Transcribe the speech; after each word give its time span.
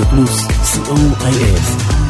רדיו 0.00 0.10
פלוס, 0.10 0.46
co.il 0.46 2.09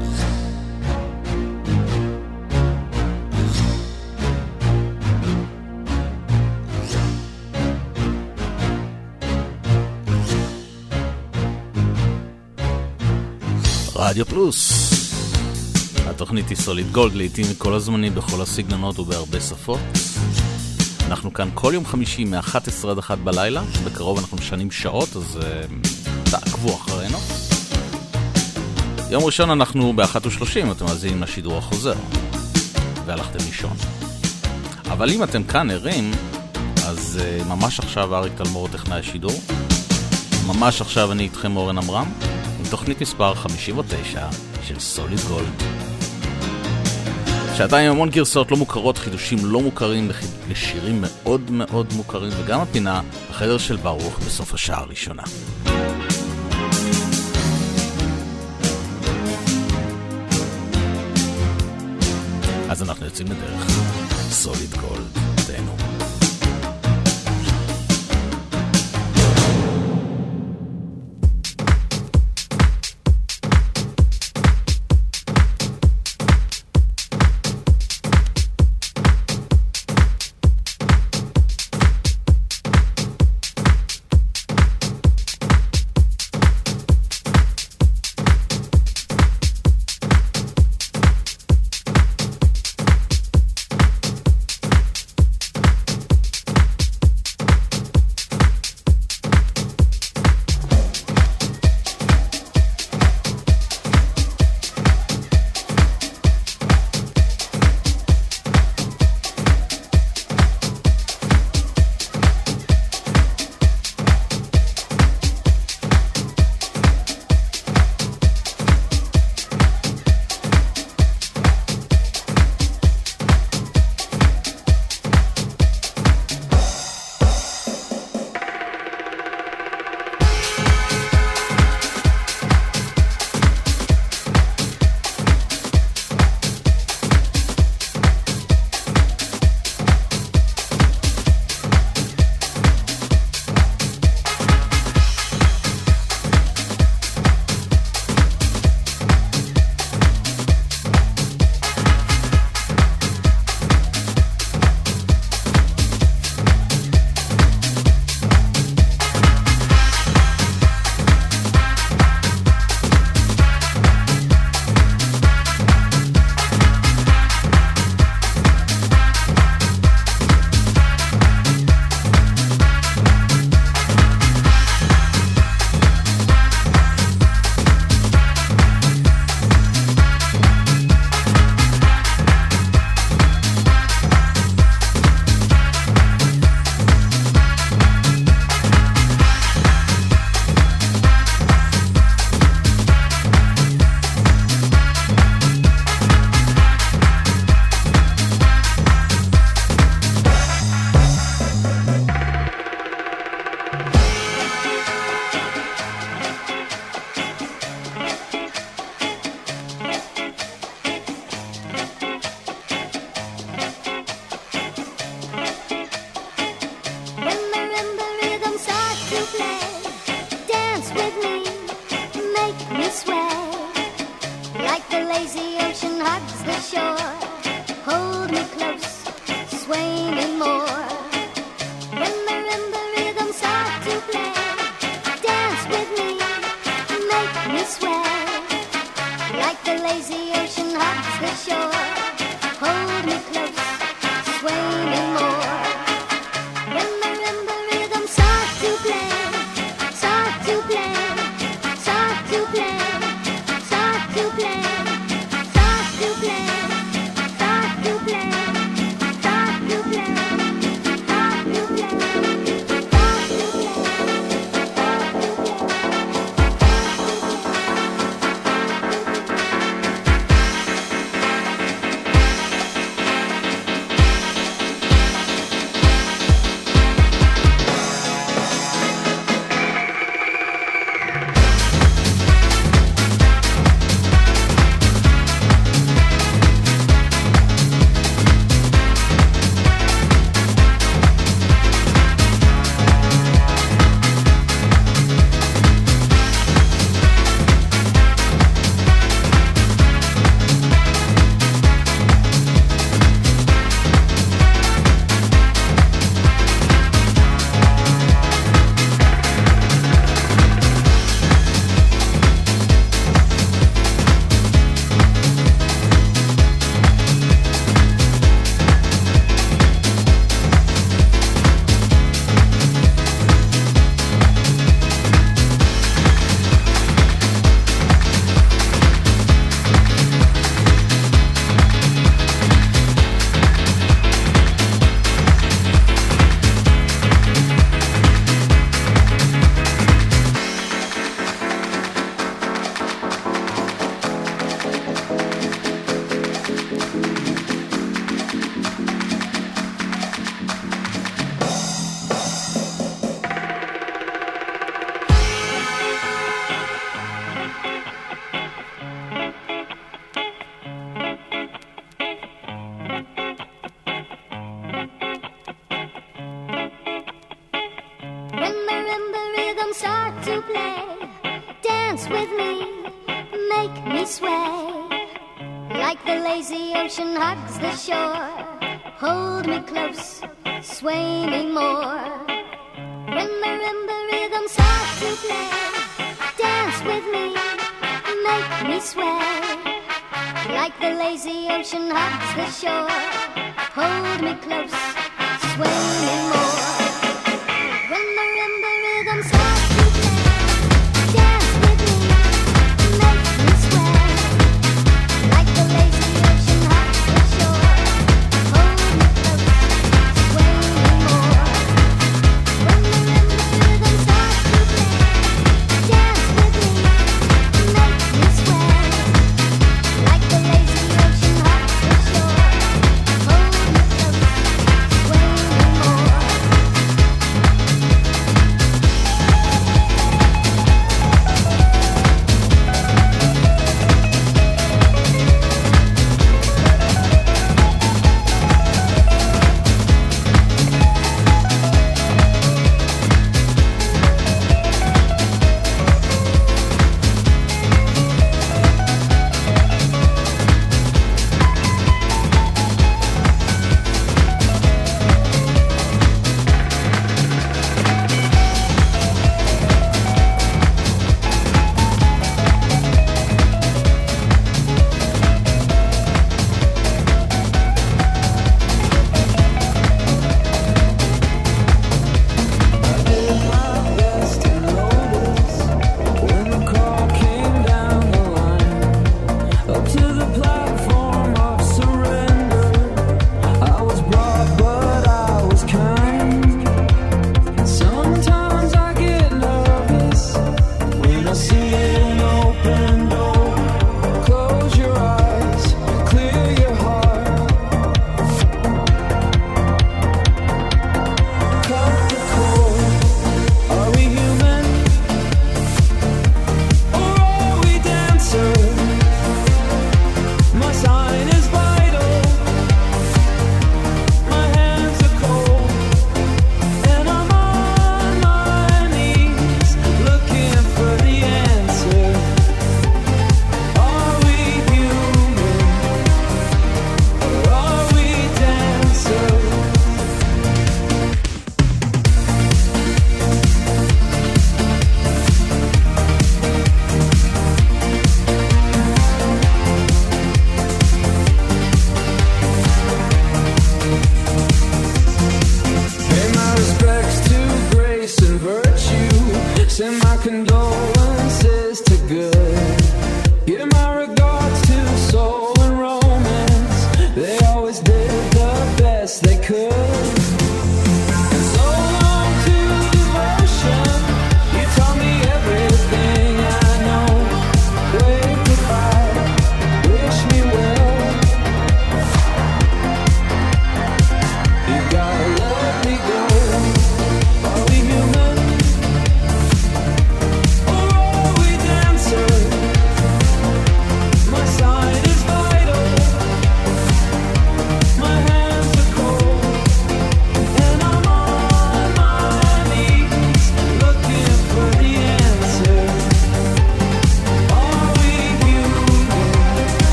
רדיו 14.11 14.25
פלוס. 14.25 14.71
התוכנית 16.07 16.49
היא 16.49 16.57
סוליד 16.57 16.91
גולד, 16.91 17.13
לעיתים 17.13 17.45
מכל 17.51 17.73
הזמנים, 17.73 18.15
בכל 18.15 18.41
הסגנונות 18.41 18.99
ובהרבה 18.99 19.41
שפות. 19.41 19.79
אנחנו 21.07 21.33
כאן 21.33 21.49
כל 21.53 21.71
יום 21.73 21.85
חמישי 21.85 22.23
מ-11 22.23 22.87
עד 22.89 22.97
1 22.97 23.17
בלילה, 23.17 23.61
בקרוב 23.85 24.19
אנחנו 24.19 24.37
משנים 24.37 24.71
שעות, 24.71 25.15
אז 25.15 25.39
uh, 25.41 26.29
תעקבו 26.31 26.75
אחרינו. 26.75 27.17
יום 29.09 29.23
ראשון 29.23 29.49
אנחנו 29.49 29.93
ב-1.30, 29.93 30.71
אתם 30.71 30.85
מאזינים 30.85 31.23
לשידור 31.23 31.57
החוזר, 31.57 31.95
והלכתם 33.05 33.39
לישון. 33.45 33.77
אבל 34.85 35.09
אם 35.09 35.23
אתם 35.23 35.43
כאן 35.43 35.71
ערים, 35.71 36.11
אז 36.87 37.19
uh, 37.21 37.47
ממש 37.47 37.79
עכשיו 37.79 38.15
אריק 38.15 38.33
תלמור 38.35 38.67
טכנאי 38.67 38.99
השידור. 38.99 39.41
ממש 40.47 40.81
עכשיו 40.81 41.11
אני 41.11 41.23
איתכם 41.23 41.57
אורן 41.57 41.77
עמרם. 41.77 42.30
תוכנית 42.71 43.01
מספר 43.01 43.33
59 43.35 44.27
של 44.63 44.79
סוליד 44.79 45.19
גולד. 45.19 45.63
שעתיים 47.57 47.91
המון 47.91 48.09
גרסאות 48.09 48.51
לא 48.51 48.57
מוכרות, 48.57 48.97
חידושים 48.97 49.37
לא 49.41 49.61
מוכרים 49.61 50.11
לשירים 50.49 51.01
מאוד 51.01 51.51
מאוד 51.51 51.93
מוכרים, 51.93 52.31
וגם 52.37 52.59
הפינה, 52.59 53.01
החדר 53.29 53.57
של 53.57 53.75
ברוך 53.75 54.19
בסוף 54.19 54.53
השעה 54.53 54.79
הראשונה. 54.79 55.23
אז 62.69 62.83
אנחנו 62.83 63.05
יוצאים 63.05 63.27
לדרך. 63.27 63.67
סוליד 64.29 64.73
גולד, 64.73 65.17
תהנו. 65.47 65.90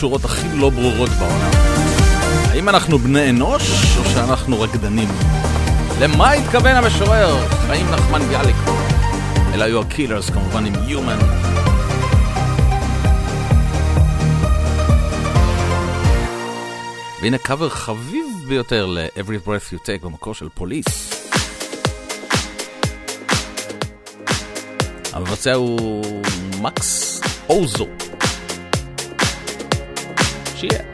השורות 0.00 0.24
הכי 0.24 0.46
לא 0.54 0.70
ברורות 0.70 1.08
בעולם. 1.10 1.50
האם 2.50 2.68
אנחנו 2.68 2.98
בני 2.98 3.30
אנוש, 3.30 3.62
או 3.98 4.04
שאנחנו 4.04 4.60
רקדנים? 4.60 5.08
למה 6.00 6.32
התכוון 6.32 6.76
המשורר? 6.76 7.48
חיים 7.48 7.90
נחמן 7.90 8.22
ביאליק. 8.22 8.56
אלה 9.54 9.64
היו 9.64 9.80
הקילרס, 9.80 10.30
כמובן 10.30 10.66
עם 10.66 10.74
Human. 10.74 11.24
והנה 17.22 17.38
קאבר 17.38 17.68
חביב 17.68 18.26
ביותר 18.48 18.86
ל-Every 18.86 19.46
Breath 19.46 19.74
You 19.74 19.78
Take 19.78 20.04
במקור 20.04 20.34
של 20.34 20.48
פוליס. 20.54 21.10
המבצע 25.12 25.54
הוא 25.54 26.22
מקס 26.60 27.20
אוזו. 27.48 27.86
שיהיה. 30.60 30.89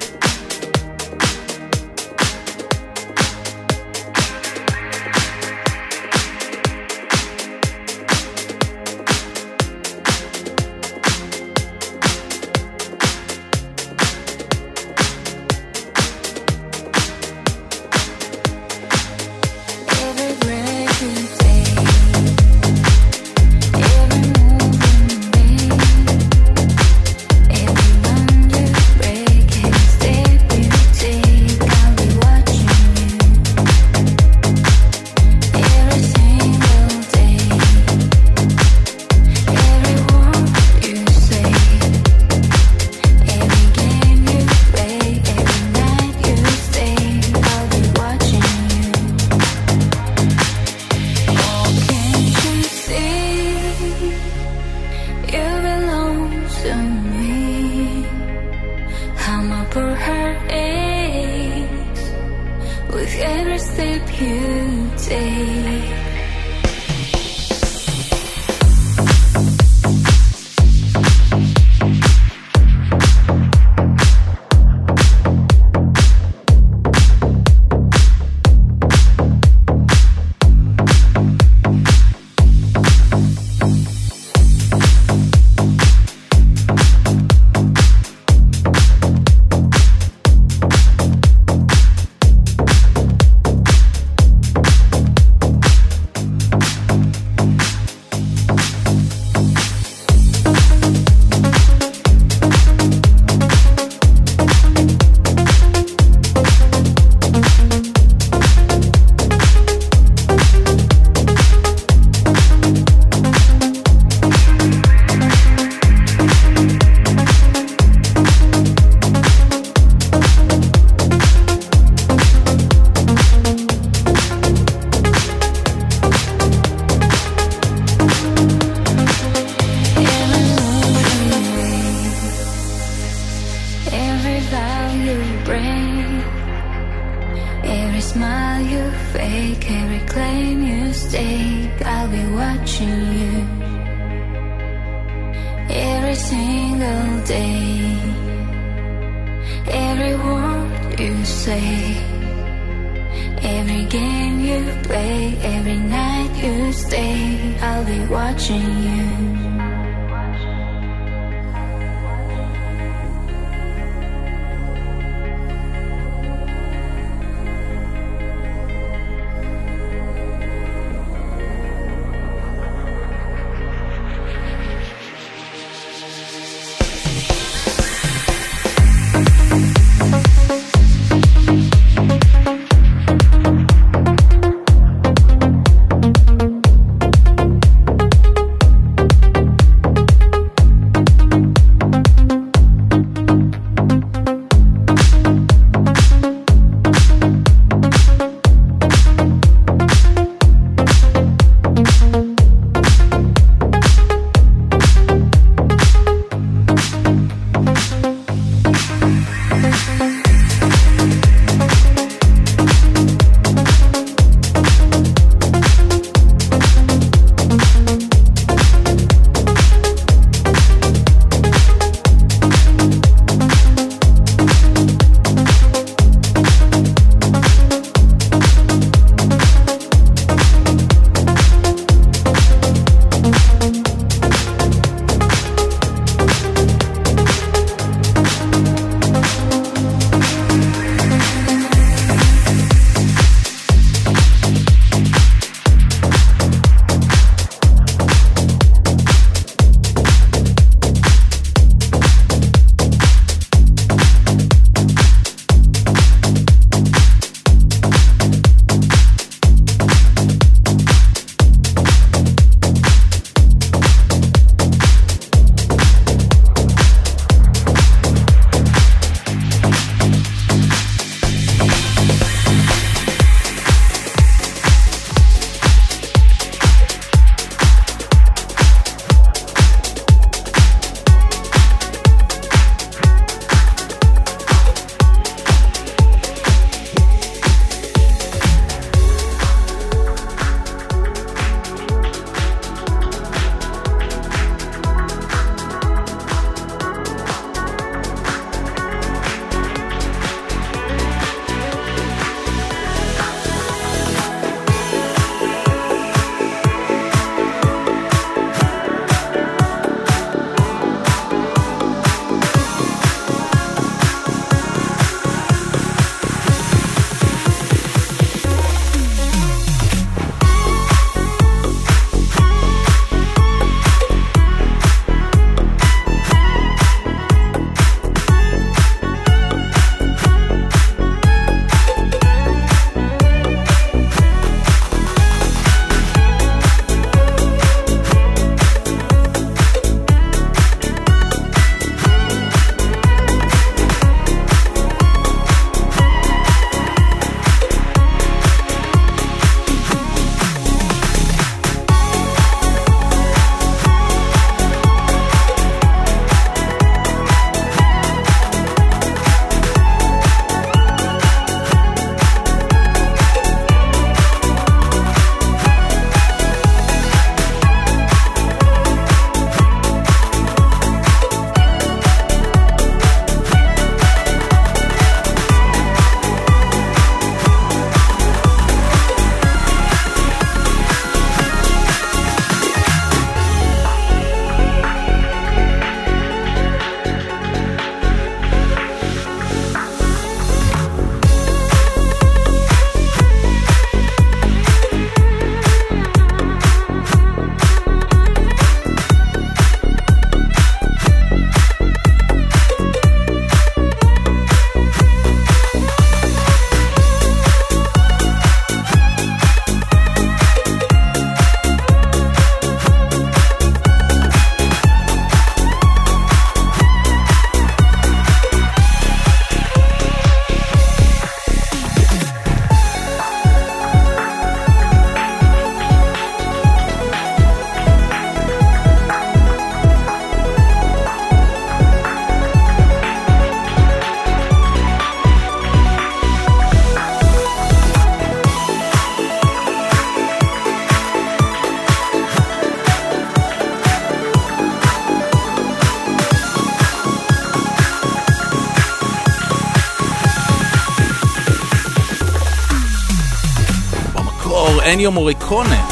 אניו 454.96 455.12
מוריקונה. 455.12 455.86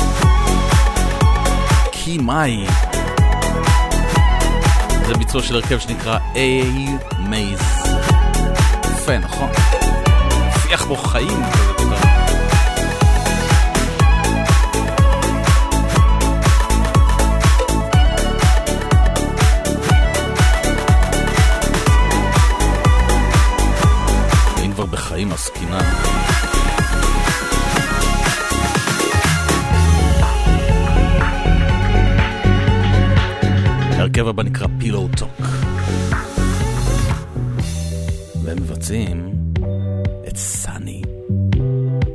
כי 1.93 2.19
מאי. 2.19 2.67
זה 5.07 5.15
ביצוע 5.15 5.43
של 5.43 5.55
הרכב 5.55 5.79
שנקרא 5.79 6.19
A-Maze. 6.35 7.89
יפה, 8.93 9.19
נכון? 9.19 9.51
שיח 10.63 10.85
בו 10.85 10.97
חיים. 10.97 11.43
הרכב 34.25 34.41
הבא 34.41 34.43
נקרא 34.43 34.67
פילו 34.81 35.09
טוק. 35.17 35.47
והם 38.45 38.59
מבצעים 38.59 39.35
את 40.29 40.37
סאני. 40.37 41.03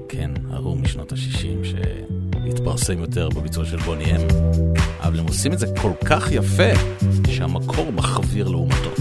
כן, 0.10 0.32
הרום 0.50 0.82
משנות 0.82 1.12
ה-60 1.12 1.66
שהתפרסם 1.66 3.00
יותר 3.00 3.30
בביצוע 3.30 3.66
של 3.66 3.78
בוני 3.78 4.16
אם. 4.16 4.28
אבל 5.00 5.20
הם 5.20 5.28
עושים 5.28 5.54
את 5.54 5.60
זה 5.60 5.68
כל 5.82 5.92
כך 6.06 6.32
יפה, 6.32 6.72
שהמקור 7.28 7.92
מחוויר 7.92 8.48
לעומתו. 8.48 8.92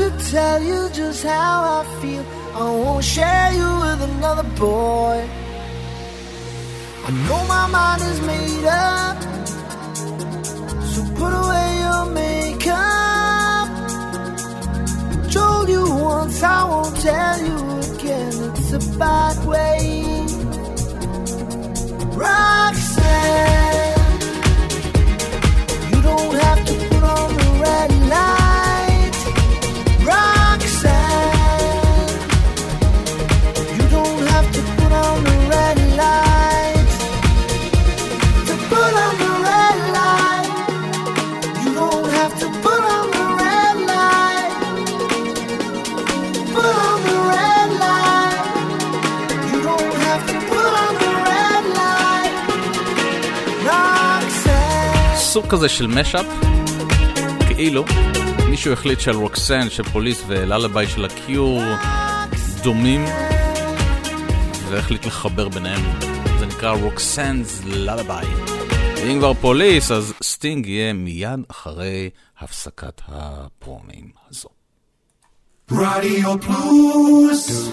To 0.00 0.10
tell 0.30 0.62
you 0.62 0.88
just 0.94 1.22
how 1.24 1.56
I 1.78 2.00
feel. 2.00 2.24
I 2.54 2.64
won't 2.82 3.04
share 3.04 3.52
you 3.52 3.68
with 3.84 4.00
another 4.10 4.48
boy. 4.58 5.18
I 7.06 7.10
know 7.26 7.40
my 7.56 7.66
mind 7.76 8.02
is 8.12 8.20
made 8.32 8.66
up. 8.66 9.16
So 10.92 11.00
put 11.20 11.32
away 11.42 11.68
your 11.84 12.04
makeup. 12.22 13.68
Told 15.36 15.68
you 15.68 15.84
once, 16.12 16.42
I 16.42 16.60
won't 16.70 16.96
tell 17.08 17.38
you 17.48 17.58
again. 17.92 18.34
It's 18.58 18.72
a 18.80 18.82
bad 18.98 19.36
way. 19.52 19.80
Roxanne, 22.22 24.00
you 25.90 25.98
don't 26.08 26.34
have 26.44 26.60
to 26.68 26.74
put 26.88 27.02
on 27.16 27.28
the 27.36 27.46
red 27.64 27.90
light. 28.12 28.39
סוג 55.40 55.50
כזה 55.50 55.68
של 55.68 55.86
mashup, 55.86 56.26
כאילו 57.48 57.84
מישהו 58.50 58.72
החליט 58.72 59.00
שעל 59.00 59.14
Roxanne 59.14 59.70
של 59.70 59.82
פוליס 59.82 60.22
ו 60.26 60.34
Lullaby 60.34 60.86
של 60.86 61.04
הקיור 61.04 61.62
דומים, 62.62 63.04
והחליט 64.70 65.06
לחבר 65.06 65.48
ביניהם. 65.48 65.80
זה 66.38 66.46
נקרא 66.46 66.70
Roxanne's 66.70 67.60
Lullaby. 67.64 68.26
ואם 68.96 69.18
כבר 69.18 69.34
פוליס, 69.34 69.90
אז 69.90 70.12
סטינג 70.22 70.66
יהיה 70.66 70.92
מיד 70.92 71.40
אחרי 71.48 72.10
הפסקת 72.38 73.00
הפרומים 73.08 74.10
הזו. 74.30 74.48
רדיו 75.70 76.40
פלוס 76.40 77.72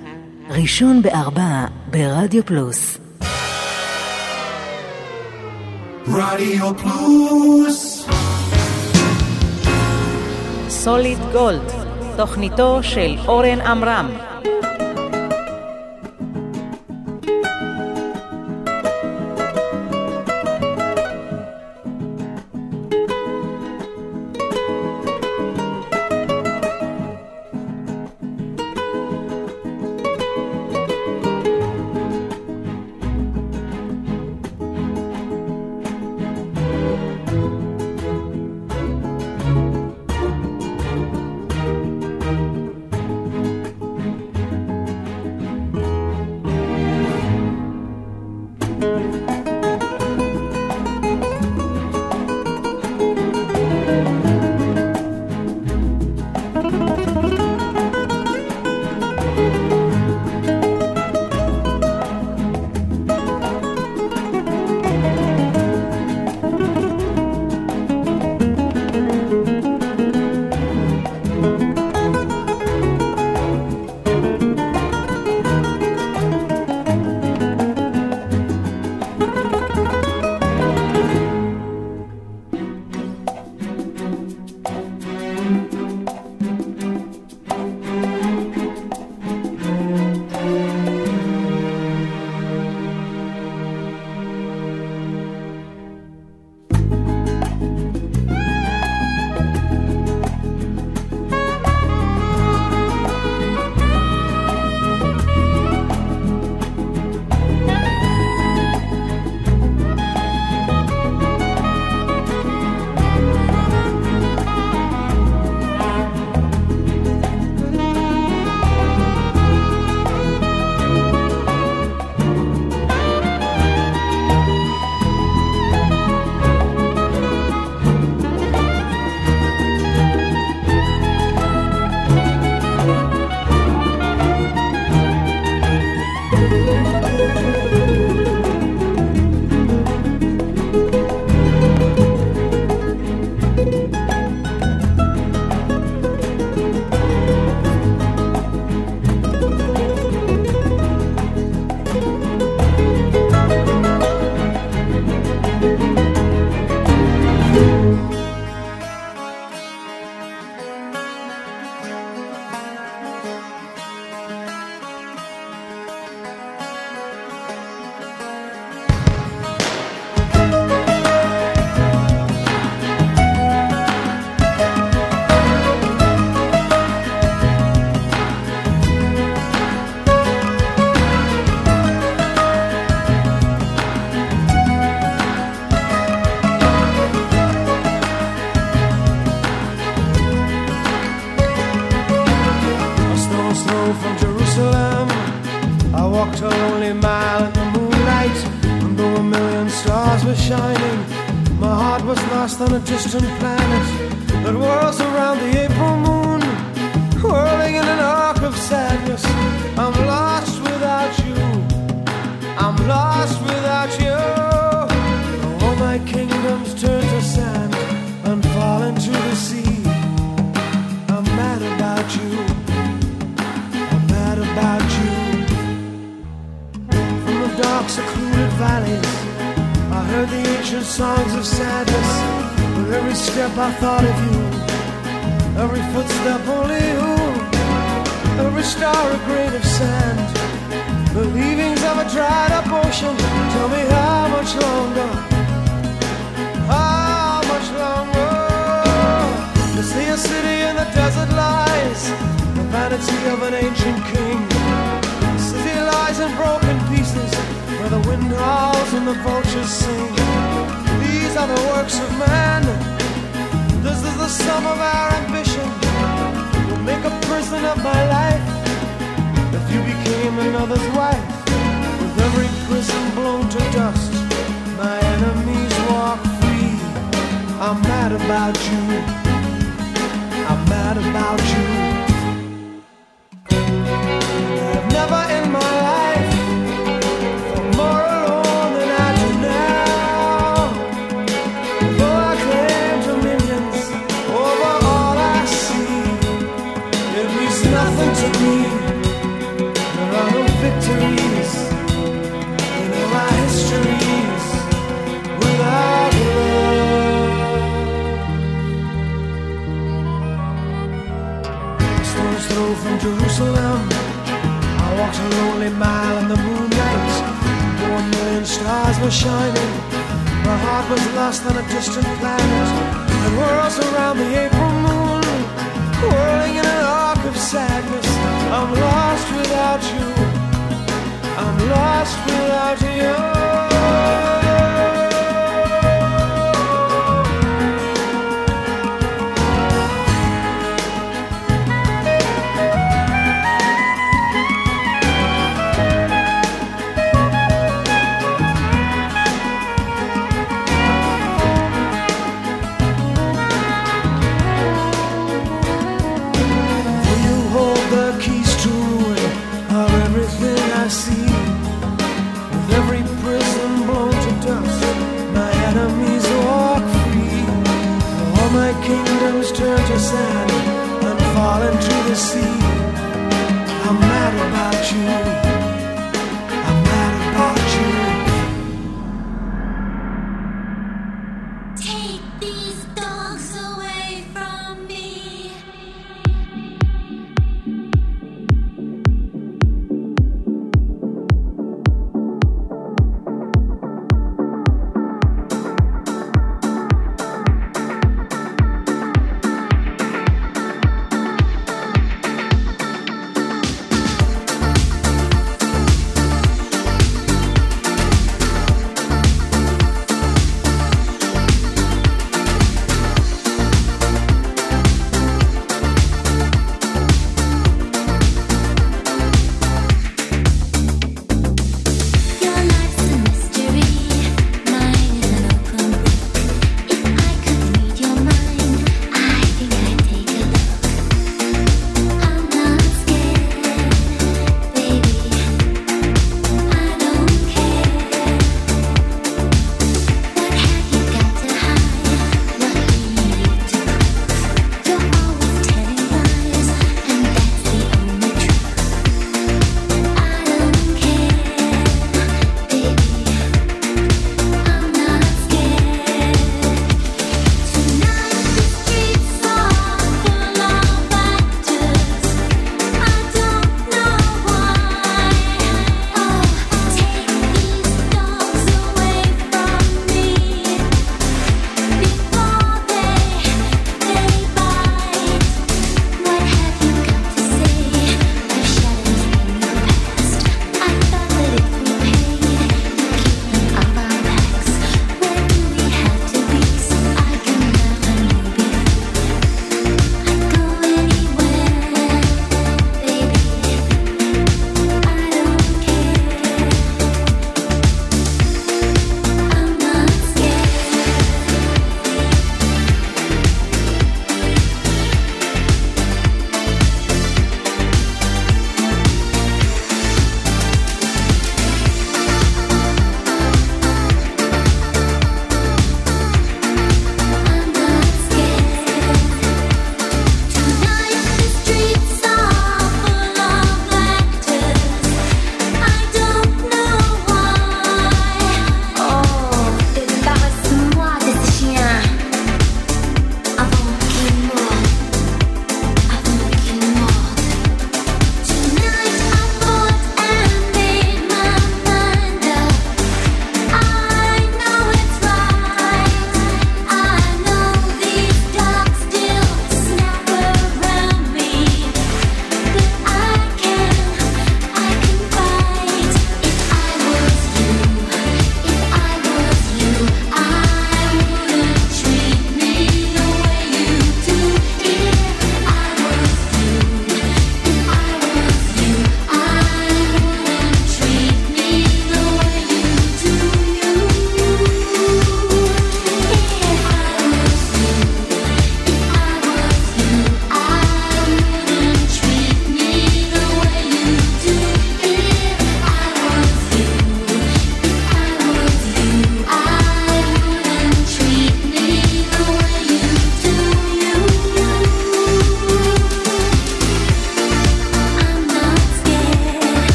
ראשון 0.53 1.01
בארבע 1.01 1.65
ברדיו 1.87 2.45
פלוס. 2.45 2.97
רדיו 6.07 6.77
פלוס 6.77 8.05
סוליד 10.69 11.19
גולד, 11.31 11.71
תוכניתו 12.17 12.79
של 12.83 13.15
אורן 13.27 13.61
עמרם. 13.61 14.30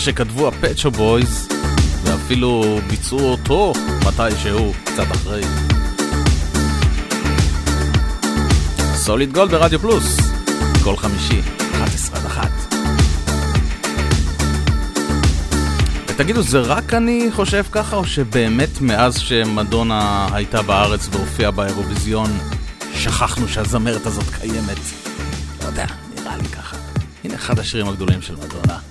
שכתבו 0.00 0.48
הפצ'ו 0.48 0.90
בויז, 0.90 1.48
ואפילו 2.04 2.78
ביצעו 2.86 3.20
אותו 3.20 3.72
מתישהו, 4.06 4.72
קצת 4.84 5.12
אחרי. 5.12 5.42
סוליד 8.94 9.32
גולד 9.32 9.50
ברדיו 9.50 9.80
פלוס, 9.80 10.16
כל 10.84 10.96
חמישי, 10.96 11.40
11 11.72 12.20
עד 12.20 12.26
1. 12.26 12.50
ותגידו, 16.08 16.42
זה 16.42 16.60
רק 16.60 16.94
אני 16.94 17.28
חושב 17.32 17.64
ככה, 17.72 17.96
או 17.96 18.04
שבאמת 18.04 18.80
מאז 18.80 19.18
שמדונה 19.18 20.28
הייתה 20.32 20.62
בארץ 20.62 21.08
והופיעה 21.12 21.50
באירוויזיון, 21.50 22.30
שכחנו 22.94 23.48
שהזמרת 23.48 24.06
הזאת 24.06 24.34
קיימת? 24.40 24.78
לא 25.62 25.66
יודע, 25.66 25.86
נראה 26.14 26.36
לי 26.36 26.48
ככה. 26.48 26.76
הנה 27.24 27.34
אחד 27.34 27.58
השירים 27.58 27.88
הגדולים 27.88 28.22
של 28.22 28.34
מדונה. 28.36 28.89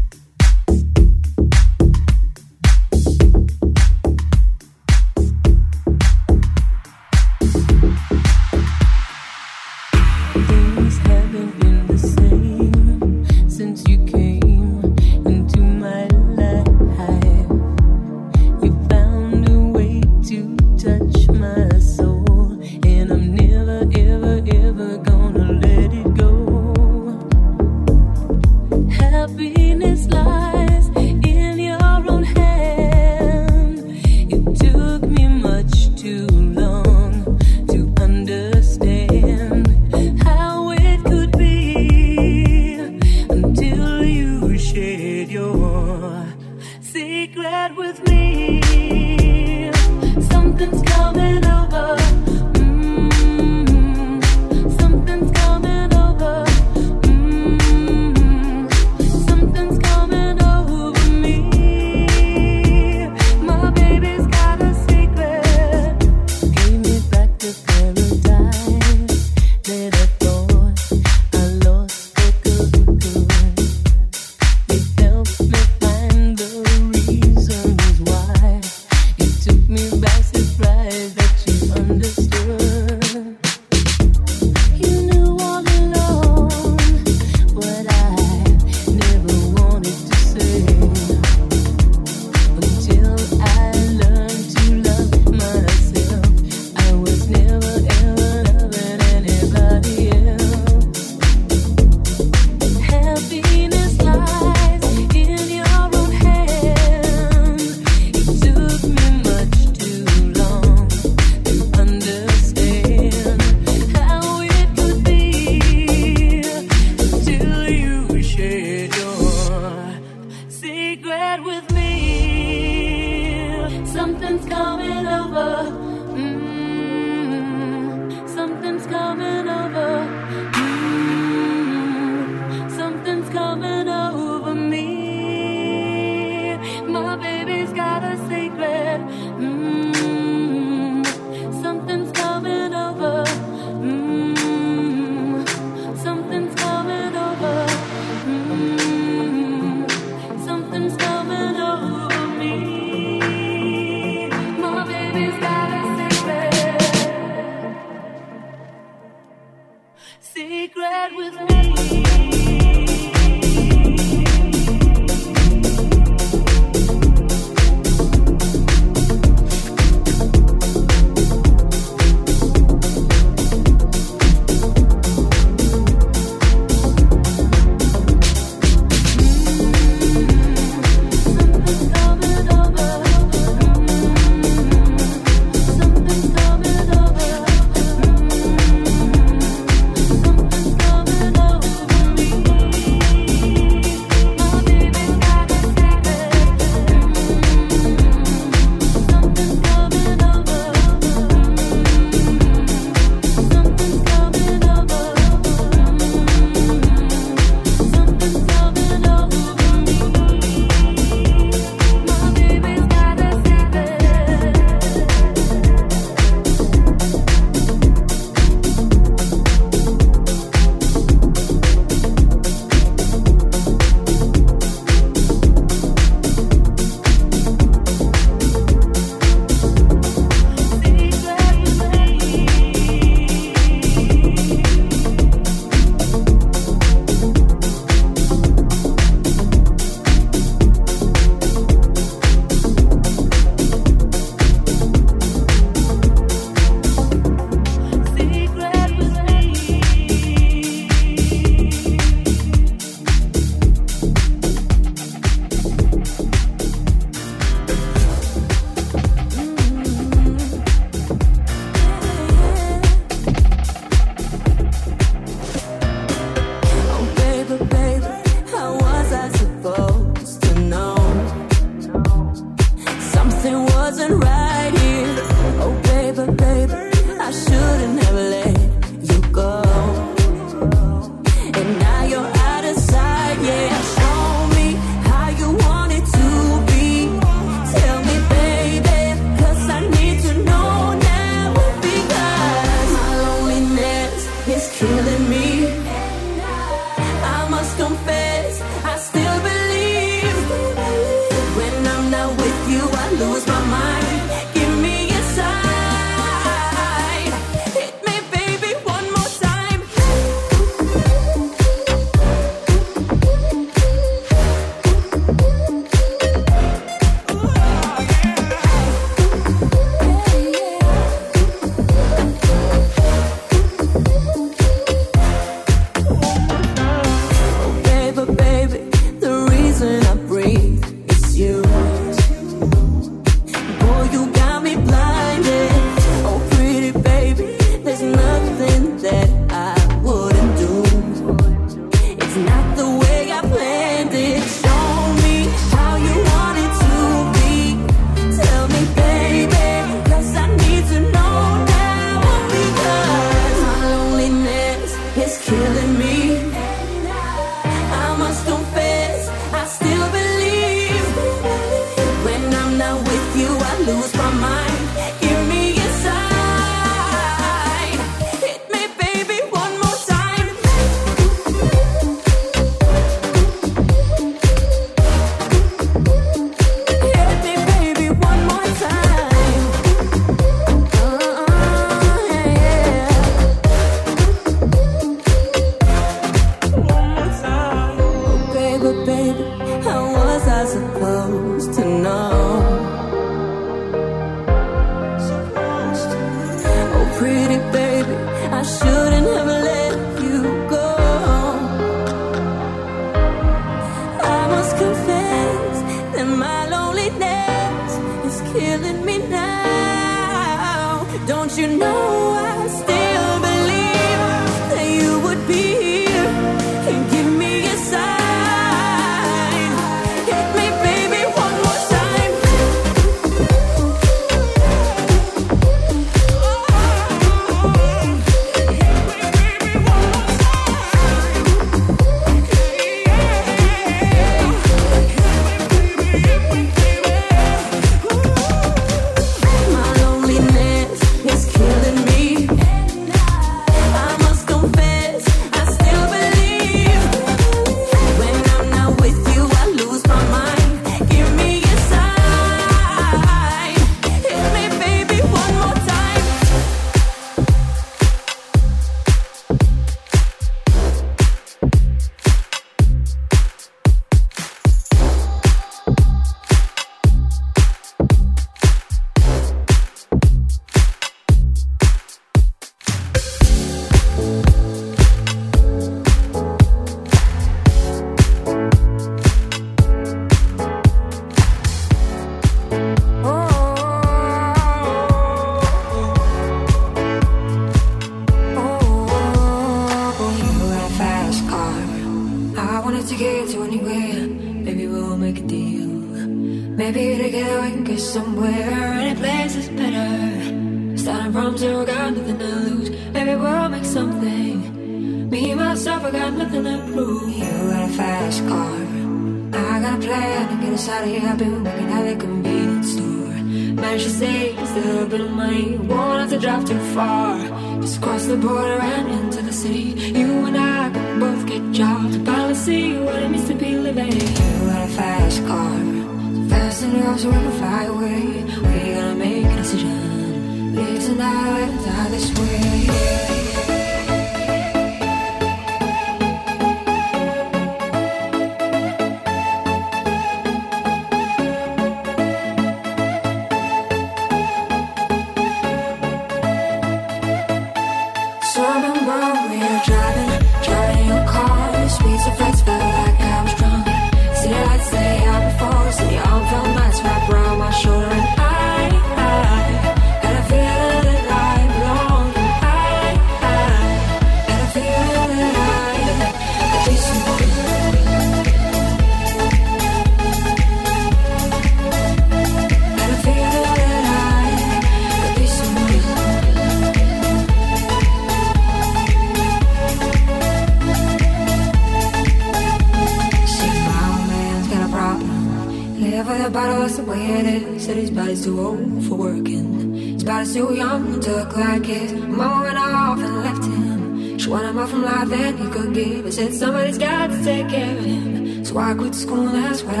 school 599.13 599.55
as 599.55 599.83
well. 599.83 600.00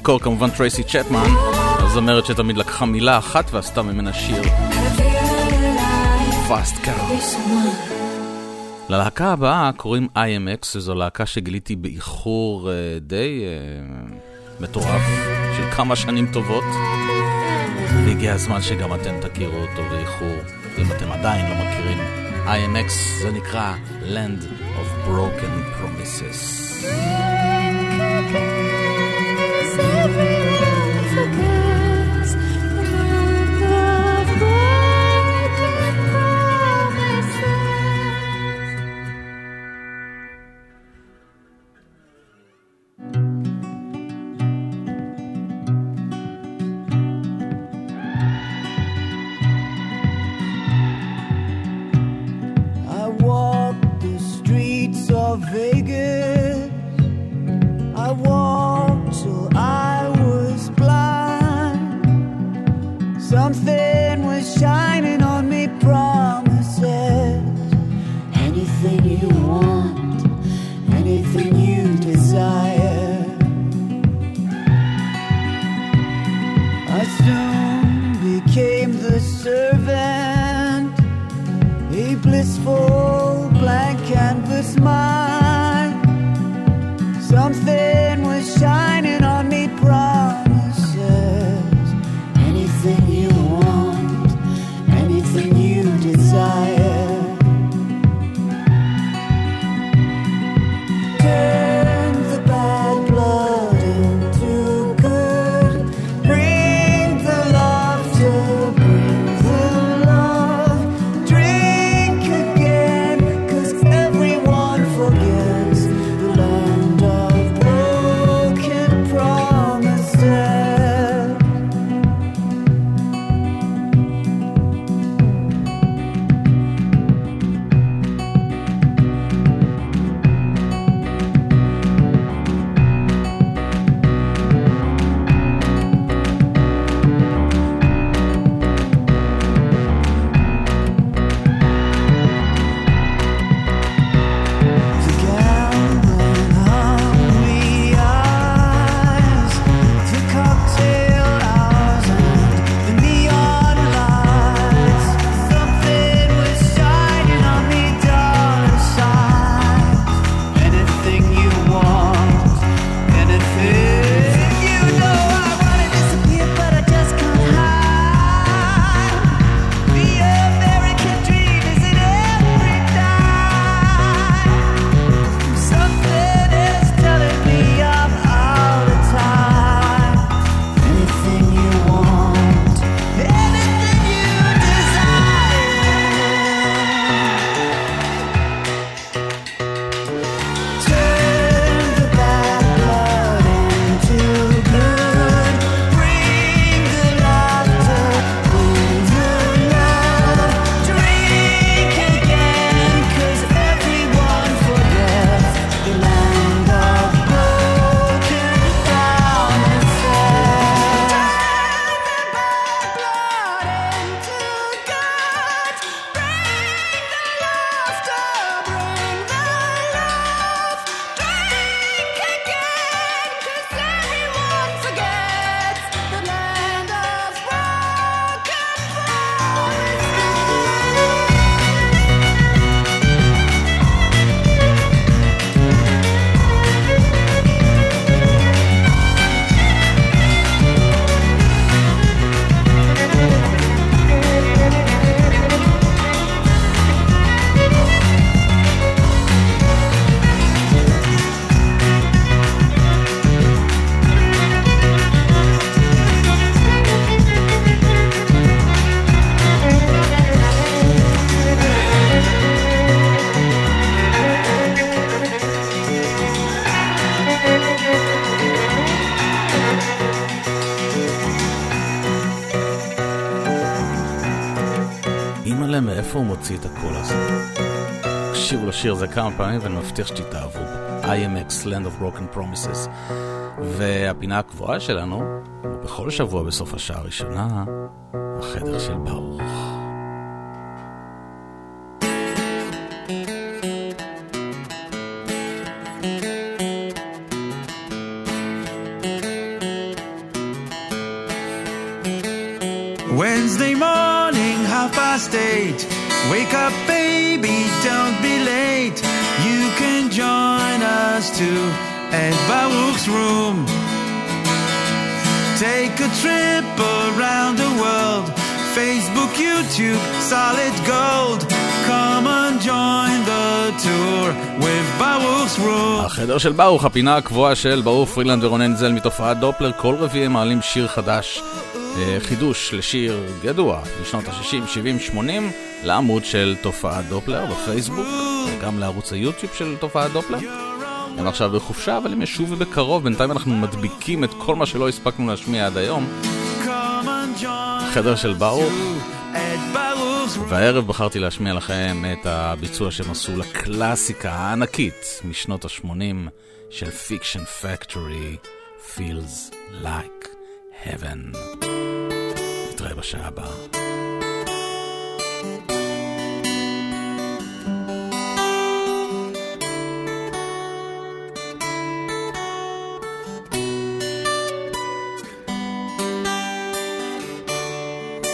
במקור 0.00 0.20
כמובן 0.20 0.50
טרייסי 0.50 0.84
צ'פמן, 0.84 1.30
הזמרת 1.78 2.26
שתמיד 2.26 2.56
לקחה 2.56 2.86
מילה 2.86 3.18
אחת 3.18 3.44
ועשתה 3.50 3.82
ממנה 3.82 4.12
שיר. 4.12 4.42
פאסט 6.48 6.76
קאר. 6.82 6.94
ללהקה 8.88 9.32
הבאה 9.32 9.70
קוראים 9.76 10.08
IMX, 10.16 10.66
שזו 10.66 10.94
להקה 10.94 11.26
שגיליתי 11.26 11.76
באיחור 11.76 12.68
uh, 12.68 13.00
די 13.00 13.42
uh, 13.42 14.62
מטורף, 14.62 15.02
של 15.56 15.70
כמה 15.70 15.96
שנים 15.96 16.26
טובות. 16.32 16.64
והגיע 18.06 18.32
הזמן 18.34 18.62
שגם 18.62 18.94
אתם 18.94 19.20
תכירו 19.20 19.58
אותו 19.58 19.82
באיחור, 19.90 20.36
אם 20.78 20.86
אתם 20.96 21.12
עדיין 21.12 21.50
לא 21.50 21.64
מכירים. 21.64 21.98
IMX 22.46 22.90
זה 23.22 23.30
נקרא 23.32 23.74
Land 24.02 24.44
of 24.78 25.08
Broken 25.08 25.76
Promises. 25.76 26.70
השיר 278.80 278.92
הזה 278.92 279.06
כמה 279.06 279.30
פעמים 279.36 279.60
ואני 279.62 279.76
מבטיח 279.76 280.06
שתתאהבו 280.06 280.58
בו. 280.58 281.02
IMX, 281.02 281.66
Land 281.66 281.86
of 281.86 282.02
Broken 282.02 282.36
Promises. 282.36 282.88
והפינה 283.58 284.38
הקבועה 284.38 284.80
שלנו, 284.80 285.22
בכל 285.84 286.10
שבוע 286.10 286.42
בסוף 286.42 286.74
השעה 286.74 286.98
הראשונה, 286.98 287.64
החדר 288.38 288.78
של 288.78 288.94
ברוך. 288.94 289.59
חדר 326.20 326.38
של 326.38 326.52
ברוך, 326.52 326.84
הפינה 326.84 327.16
הקבועה 327.16 327.54
של 327.54 327.80
ברוך 327.84 328.10
פרילנד 328.10 328.44
ורונן 328.44 328.76
זל 328.76 328.92
מתופעת 328.92 329.40
דופלר, 329.40 329.72
כל 329.76 329.94
רביעי 329.98 330.26
הם 330.26 330.32
מעלים 330.32 330.62
שיר 330.62 330.88
חדש, 330.88 331.42
אה, 331.96 332.16
חידוש 332.20 332.74
לשיר 332.74 333.26
גדוע 333.42 333.80
משנות 334.02 334.28
ה-60, 334.28 334.66
70, 334.66 334.98
80, 335.00 335.50
לעמוד 335.84 336.24
של 336.24 336.56
תופעת 336.62 337.08
דופלר 337.08 337.46
בפייסבוק, 337.46 338.06
וגם 338.58 338.78
לערוץ 338.78 339.12
היוטיוב 339.12 339.52
של 339.54 339.76
תופעת 339.76 340.12
דופלר. 340.12 340.38
הם 341.18 341.26
עכשיו 341.26 341.50
בחופשה, 341.50 341.98
אבל 341.98 342.12
הם 342.12 342.22
ישובו 342.22 342.56
בקרוב, 342.56 343.04
בינתיים 343.04 343.30
אנחנו 343.30 343.56
מדביקים 343.56 344.24
את 344.24 344.30
כל 344.38 344.54
מה 344.54 344.66
שלא 344.66 344.88
הספקנו 344.88 345.26
להשמיע 345.26 345.66
עד 345.66 345.76
היום. 345.76 346.06
חדר 347.94 348.16
של 348.16 348.32
ברוך. 348.32 348.72
והערב 350.38 350.86
בחרתי 350.86 351.18
להשמיע 351.18 351.54
לכם 351.54 352.02
את 352.12 352.26
הביצוע 352.26 352.90
שהם 352.90 353.10
עשו 353.10 353.36
לקלאסיקה 353.36 354.32
הענקית 354.32 355.20
משנות 355.24 355.64
ה-80 355.64 356.30
של 356.70 356.86
Fiction 356.86 357.62
Factory, 357.62 358.48
Feels 358.96 359.54
Like 359.82 360.28
Heaven. 360.84 361.36
נתראה 362.72 362.94
בשעה 362.94 363.26
הבאה. 363.26 363.89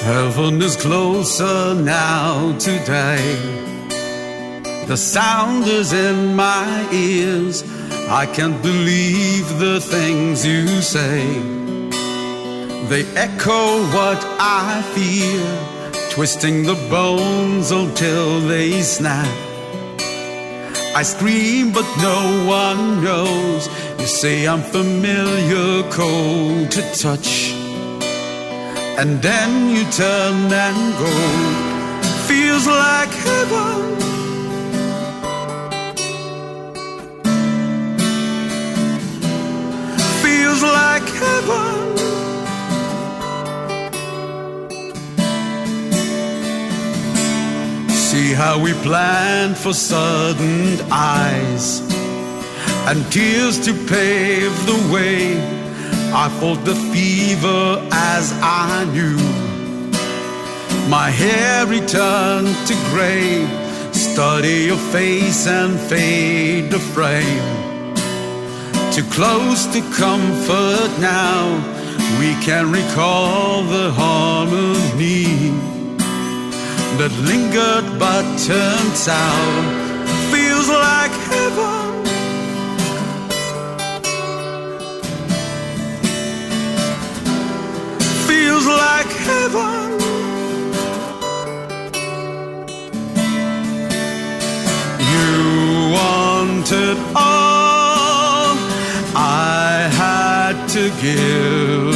Heaven 0.06 0.62
is 0.62 0.76
closer 0.76 1.74
now 1.74 2.56
today. 2.58 3.34
The 4.86 4.96
sound 4.96 5.66
is 5.66 5.92
in 5.92 6.36
my 6.36 6.88
ears. 6.92 7.64
I 8.08 8.24
can't 8.26 8.62
believe 8.62 9.58
the 9.58 9.80
things 9.80 10.46
you 10.46 10.68
say. 10.80 11.26
They 12.86 13.04
echo 13.16 13.82
what 13.96 14.24
I 14.38 14.80
feel, 14.94 16.12
twisting 16.12 16.62
the 16.62 16.78
bones 16.88 17.72
until 17.72 18.38
they 18.42 18.82
snap. 18.82 19.26
I 20.94 21.02
scream, 21.02 21.72
but 21.72 21.88
no 21.98 22.46
one 22.46 23.02
knows. 23.02 23.68
You 23.98 24.06
say 24.06 24.46
I'm 24.46 24.62
familiar, 24.62 25.82
cold 25.90 26.70
to 26.70 26.82
touch. 26.94 27.65
And 28.98 29.20
then 29.20 29.68
you 29.68 29.84
turn 29.90 30.50
and 30.50 30.94
go. 30.96 31.12
Feels 32.26 32.66
like 32.66 33.10
heaven. 33.10 33.96
Feels 40.22 40.62
like 40.62 41.06
heaven. 41.22 41.96
See 47.90 48.32
how 48.32 48.58
we 48.58 48.72
planned 48.82 49.58
for 49.58 49.74
sudden 49.74 50.80
eyes 50.90 51.80
and 52.88 53.04
tears 53.12 53.60
to 53.66 53.74
pave 53.74 54.54
the 54.64 54.90
way. 54.90 55.65
I 56.18 56.30
fought 56.40 56.64
the 56.64 56.74
fever 56.74 57.86
as 57.92 58.32
I 58.42 58.86
knew. 58.94 59.18
My 60.88 61.10
hair 61.10 61.66
returned 61.66 62.56
to 62.68 62.74
gray. 62.90 63.44
Study 63.92 64.64
your 64.70 64.82
face 64.96 65.46
and 65.46 65.78
fade 65.78 66.70
the 66.70 66.78
frame. 66.78 67.48
Too 68.94 69.04
close 69.10 69.66
to 69.74 69.82
comfort 69.92 70.90
now. 71.00 71.42
We 72.18 72.32
can 72.46 72.72
recall 72.72 73.64
the 73.64 73.92
harmony 73.92 75.52
that 76.96 77.12
lingered 77.28 77.98
but 77.98 78.24
turned 78.48 78.98
out 79.06 79.86
Feels 80.32 80.68
like 80.70 81.12
heaven. 81.28 81.95
Like 88.66 89.10
heaven. 89.28 89.92
You 95.12 95.92
wanted 95.98 96.96
all 97.14 98.56
I 99.14 99.88
had 100.02 100.54
to 100.74 100.84
give. 101.04 101.94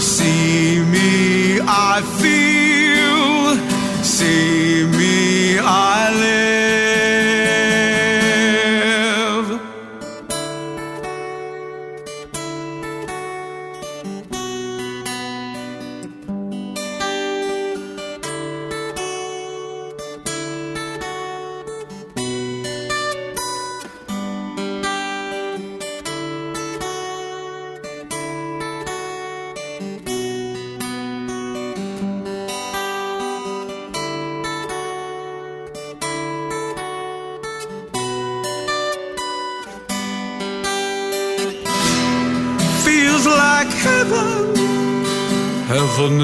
See 0.00 0.80
me, 0.94 1.60
I 1.62 2.02
feel. 2.20 3.56
See 4.02 4.86
me, 4.98 5.58
I 5.58 6.10
live. 6.14 6.67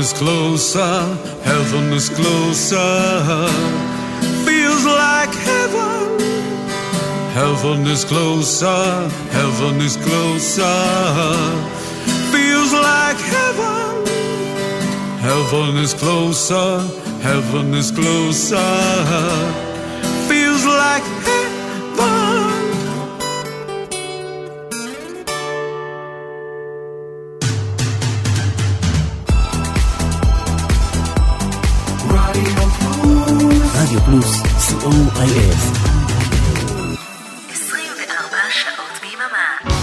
Is 0.04 0.12
closer, 0.12 0.96
heaven 1.44 1.90
is 1.94 2.10
closer. 2.10 3.48
Feels 4.46 4.84
like 4.84 5.34
heaven. 5.50 6.20
Heaven 7.40 7.86
is 7.86 8.04
closer, 8.04 9.08
heaven 9.38 9.80
is 9.80 9.96
closer. 9.96 10.80
Feels 12.32 12.72
like 12.90 13.20
heaven. 13.36 14.06
Heaven 15.28 15.76
is 15.84 15.94
closer, 15.94 16.68
heaven 17.22 17.72
is 17.72 17.90
closer. 17.90 19.73
פלוס, 34.14 34.42
co.il. 34.42 35.54
24 37.50 38.36
שעות 38.50 39.00
ביממה. 39.02 39.74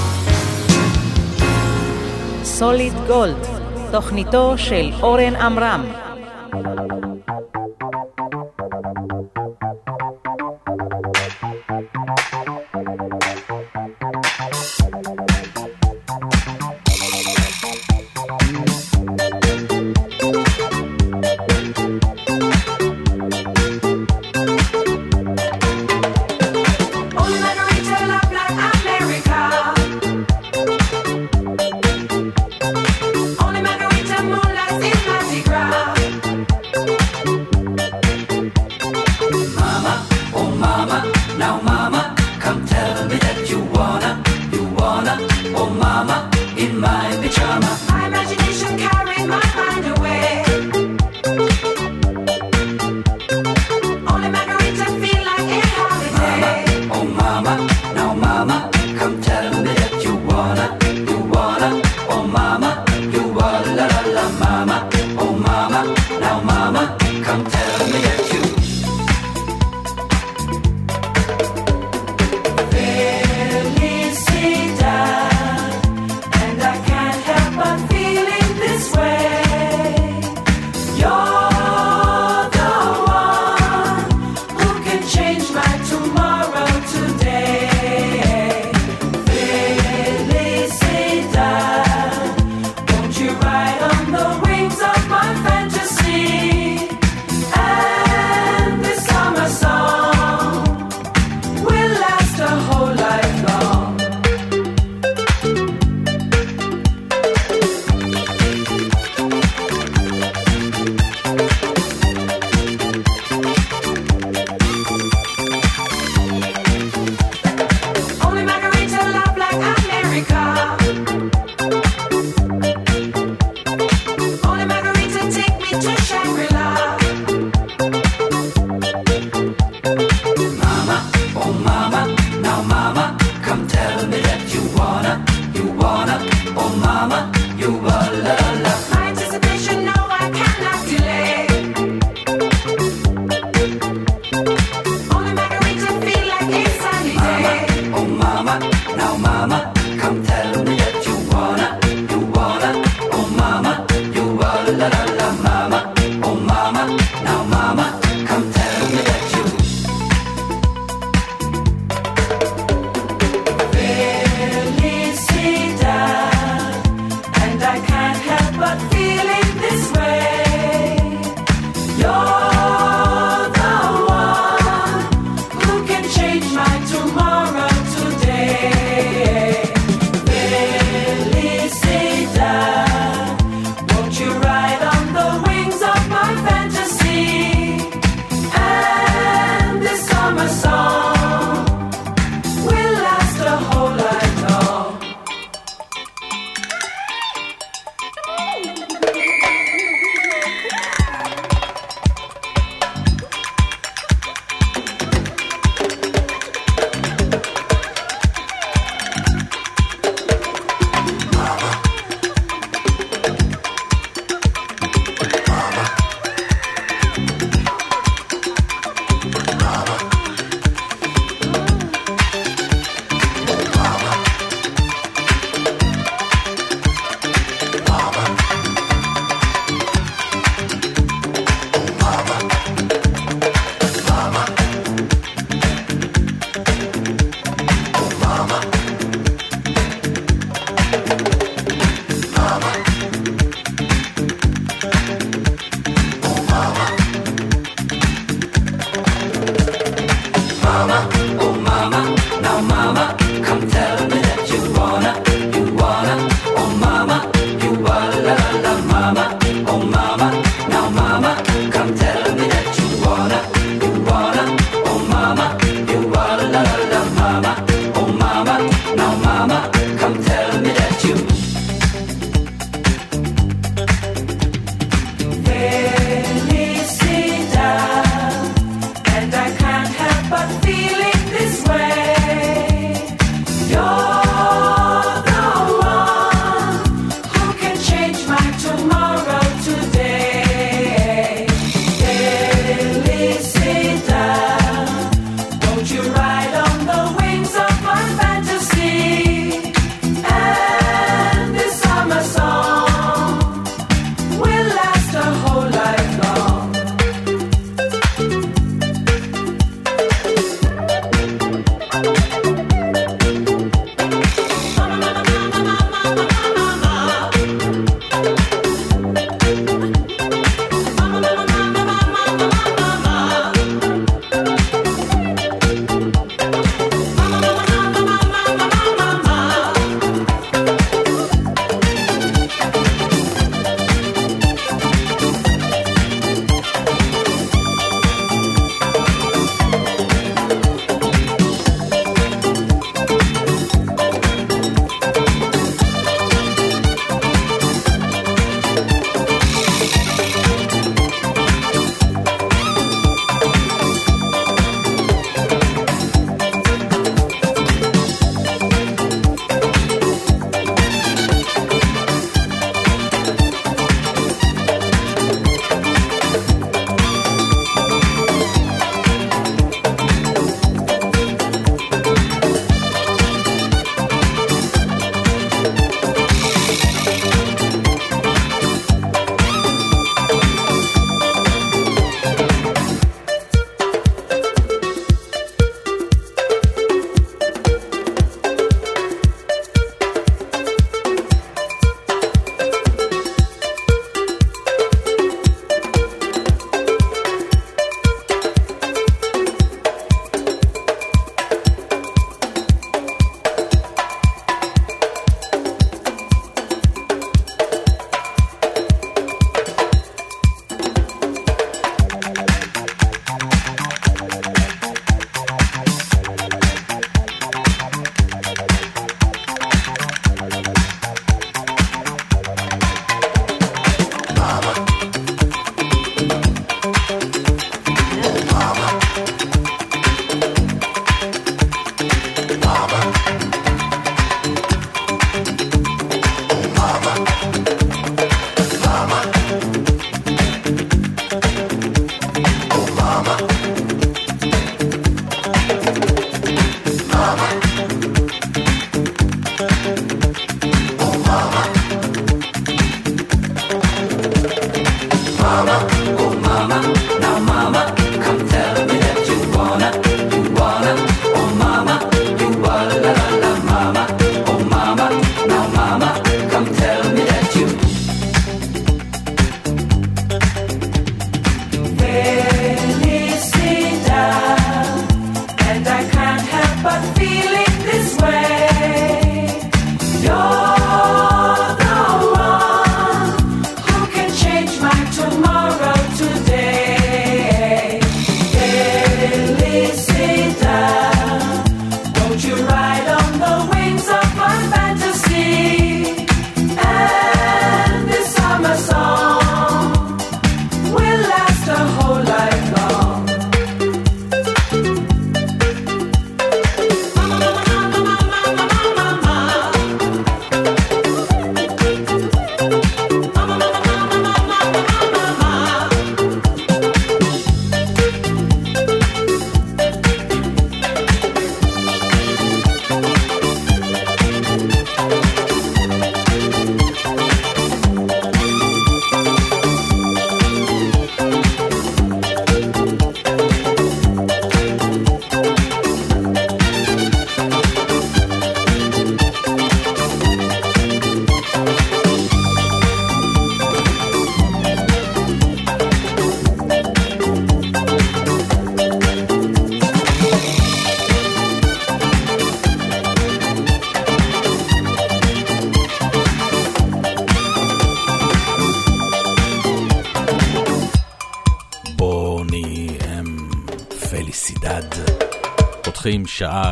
סוליד 2.44 2.94
גולד, 3.08 3.48
תוכניתו 3.92 4.54
של 4.58 4.92
אורן 5.02 5.36
עמרם. 5.36 5.84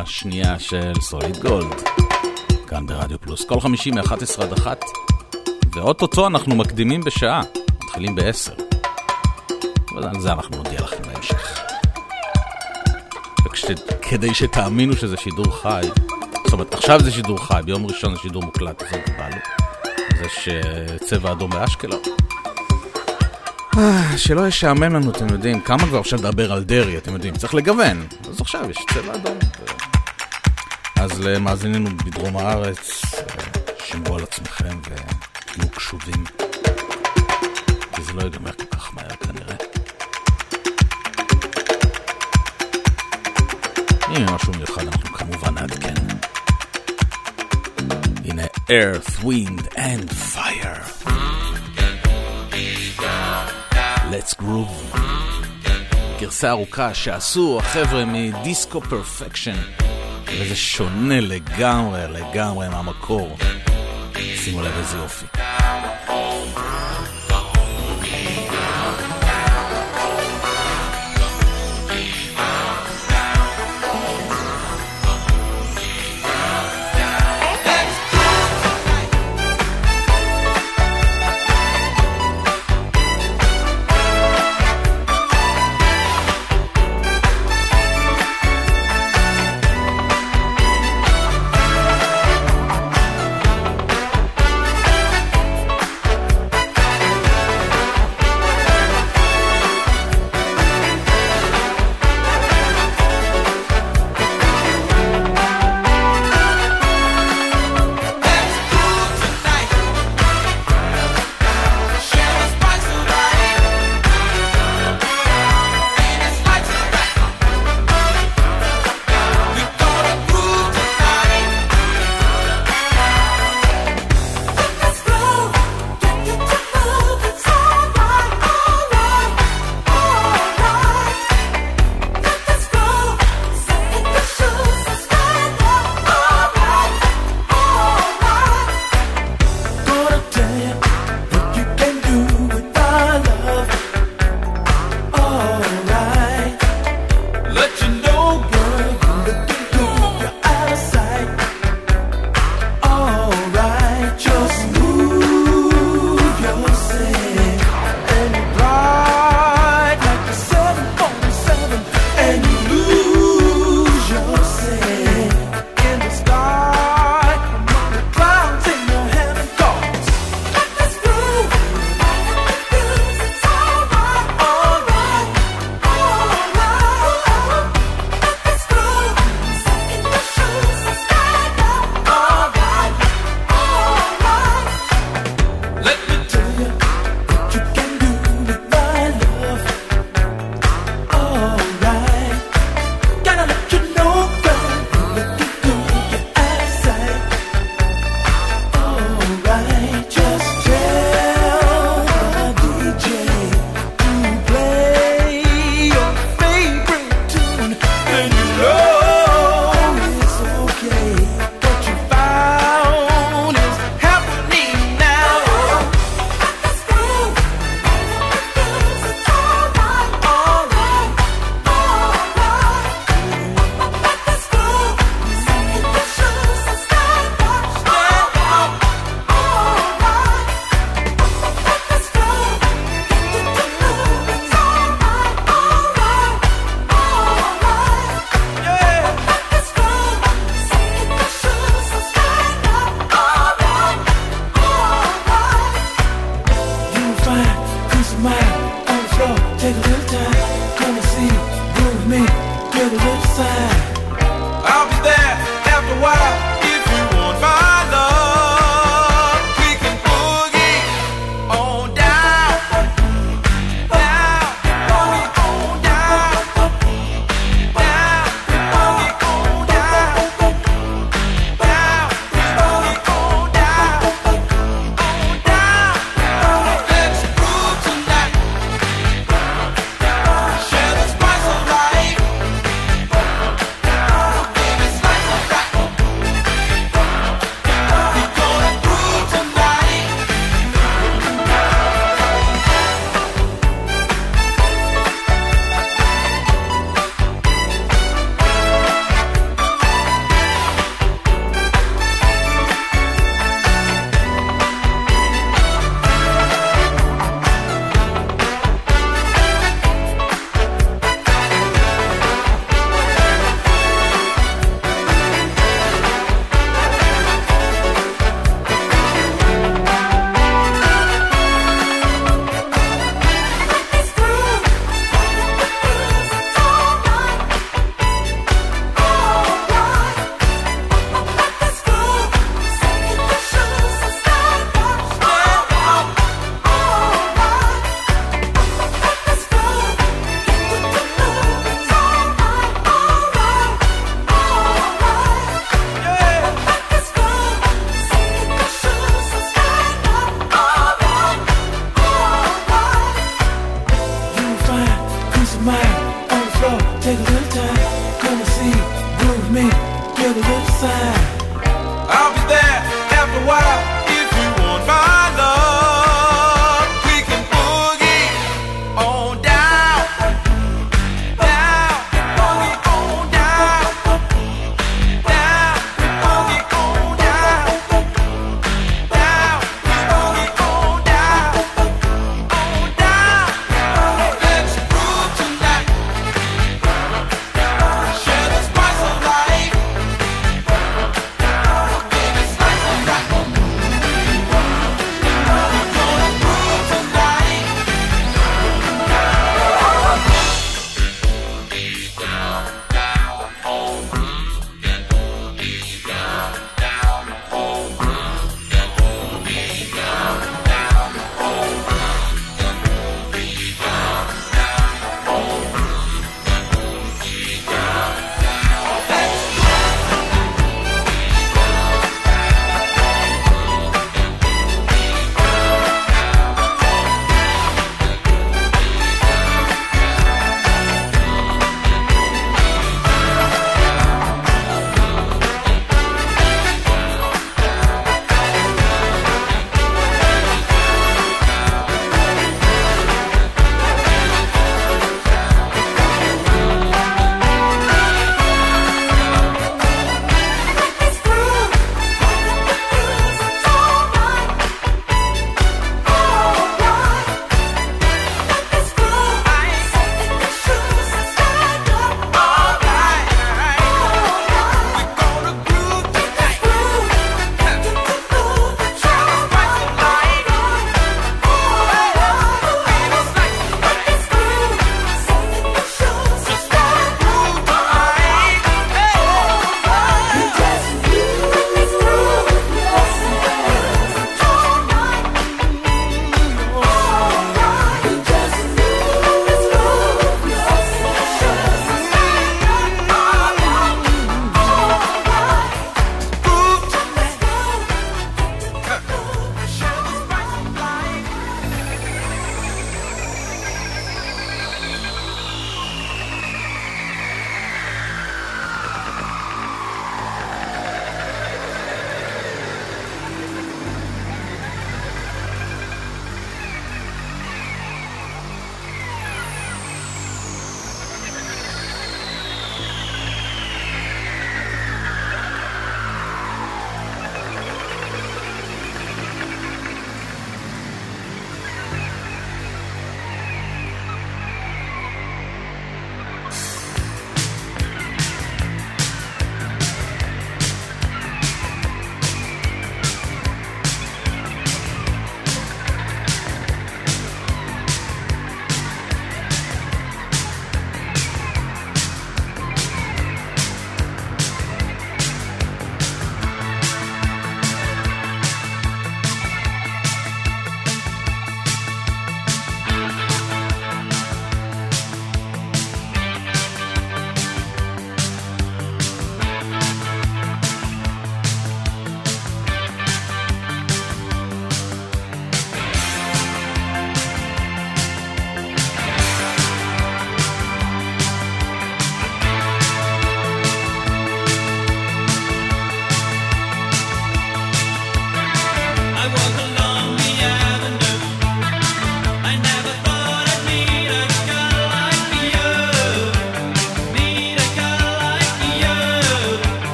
פותחים 0.00 0.06
שעה 0.06 0.06
שנייה 0.06 0.58
של 0.58 0.92
סוליד 1.00 1.36
גולד, 1.36 1.82
כאן 2.66 2.86
ברדיו 2.86 3.20
פלוס. 3.20 3.44
כל 3.44 3.60
חמישי 3.60 3.90
מ-11 3.90 4.42
עד 4.42 4.52
1, 4.52 4.80
ואו-טו-טו 5.74 6.26
אנחנו 6.26 6.56
מקדימים 6.56 7.00
בשעה, 7.00 7.42
מתחילים 7.84 8.14
ב-10. 8.14 8.62
אבל 9.94 10.08
על 10.08 10.20
זה 10.20 10.32
אנחנו 10.32 10.56
נודיע 10.56 10.80
לכם 10.80 11.02
בהמשך. 11.02 11.60
וכדי 13.44 14.34
שתאמינו 14.34 14.96
שזה 14.96 15.16
שידור 15.16 15.62
חי, 15.62 15.82
זאת 16.44 16.52
אומרת, 16.52 16.74
עכשיו 16.74 17.00
זה 17.00 17.10
שידור 17.10 17.46
חי, 17.46 17.60
ביום 17.64 17.86
ראשון 17.86 18.14
זה 18.14 18.20
שידור 18.20 18.42
מוקלט, 18.42 18.82
זה 18.90 19.02
בא 19.18 19.28
לי. 19.28 19.40
אז 20.10 20.26
יש 20.26 20.48
צבע 21.04 21.32
אדום 21.32 21.50
באשקלון. 21.50 22.00
אה, 23.78 24.18
שלא 24.18 24.46
ישעמם 24.46 24.94
לנו, 24.94 25.10
אתם 25.10 25.26
יודעים, 25.32 25.60
כמה 25.60 25.86
כבר 25.86 26.00
אפשר 26.00 26.16
לדבר 26.16 26.52
על 26.52 26.64
דרעי, 26.64 26.98
אתם 26.98 27.12
יודעים, 27.12 27.36
צריך 27.36 27.54
לגוון. 27.54 28.06
אז 28.30 28.40
עכשיו 28.40 28.70
יש 28.70 28.78
צבע 28.94 29.14
אדום. 29.14 29.38
אז 31.00 31.20
למאזיננו 31.20 31.90
בדרום 31.96 32.36
הארץ, 32.36 33.02
שמרו 33.84 34.16
על 34.16 34.22
עצמכם 34.22 34.78
ותהיו 34.80 35.68
קשובים. 35.70 36.24
כי 37.94 38.02
זה 38.02 38.12
לא 38.12 38.22
ייגמר 38.22 38.52
כל 38.52 38.64
כך 38.76 38.94
מהר 38.94 39.08
כנראה. 39.08 39.56
יהיה 44.08 44.26
משהו 44.34 44.52
מיוחד 44.52 44.86
אנחנו 44.86 45.12
כמובן 45.12 45.54
נעדכן. 45.54 45.94
הנה 48.24 48.44
Earth, 48.68 49.24
Wind 49.24 49.74
and 49.74 50.36
Fire. 50.36 51.06
Let's 54.10 54.34
Groove. 54.40 54.98
גרסה 56.20 56.50
ארוכה 56.50 56.94
שעשו 56.94 57.58
החבר'ה 57.58 58.04
מדיסקו 58.04 58.80
פרפקשן, 58.80 59.56
וזה 60.38 60.56
שונה 60.56 61.20
לגמרי, 61.20 62.00
לגמרי 62.08 62.68
מהמקור. 62.68 63.36
שימו 64.36 64.62
לב 64.62 64.72
איזה 64.78 64.96
יופי. 64.96 65.26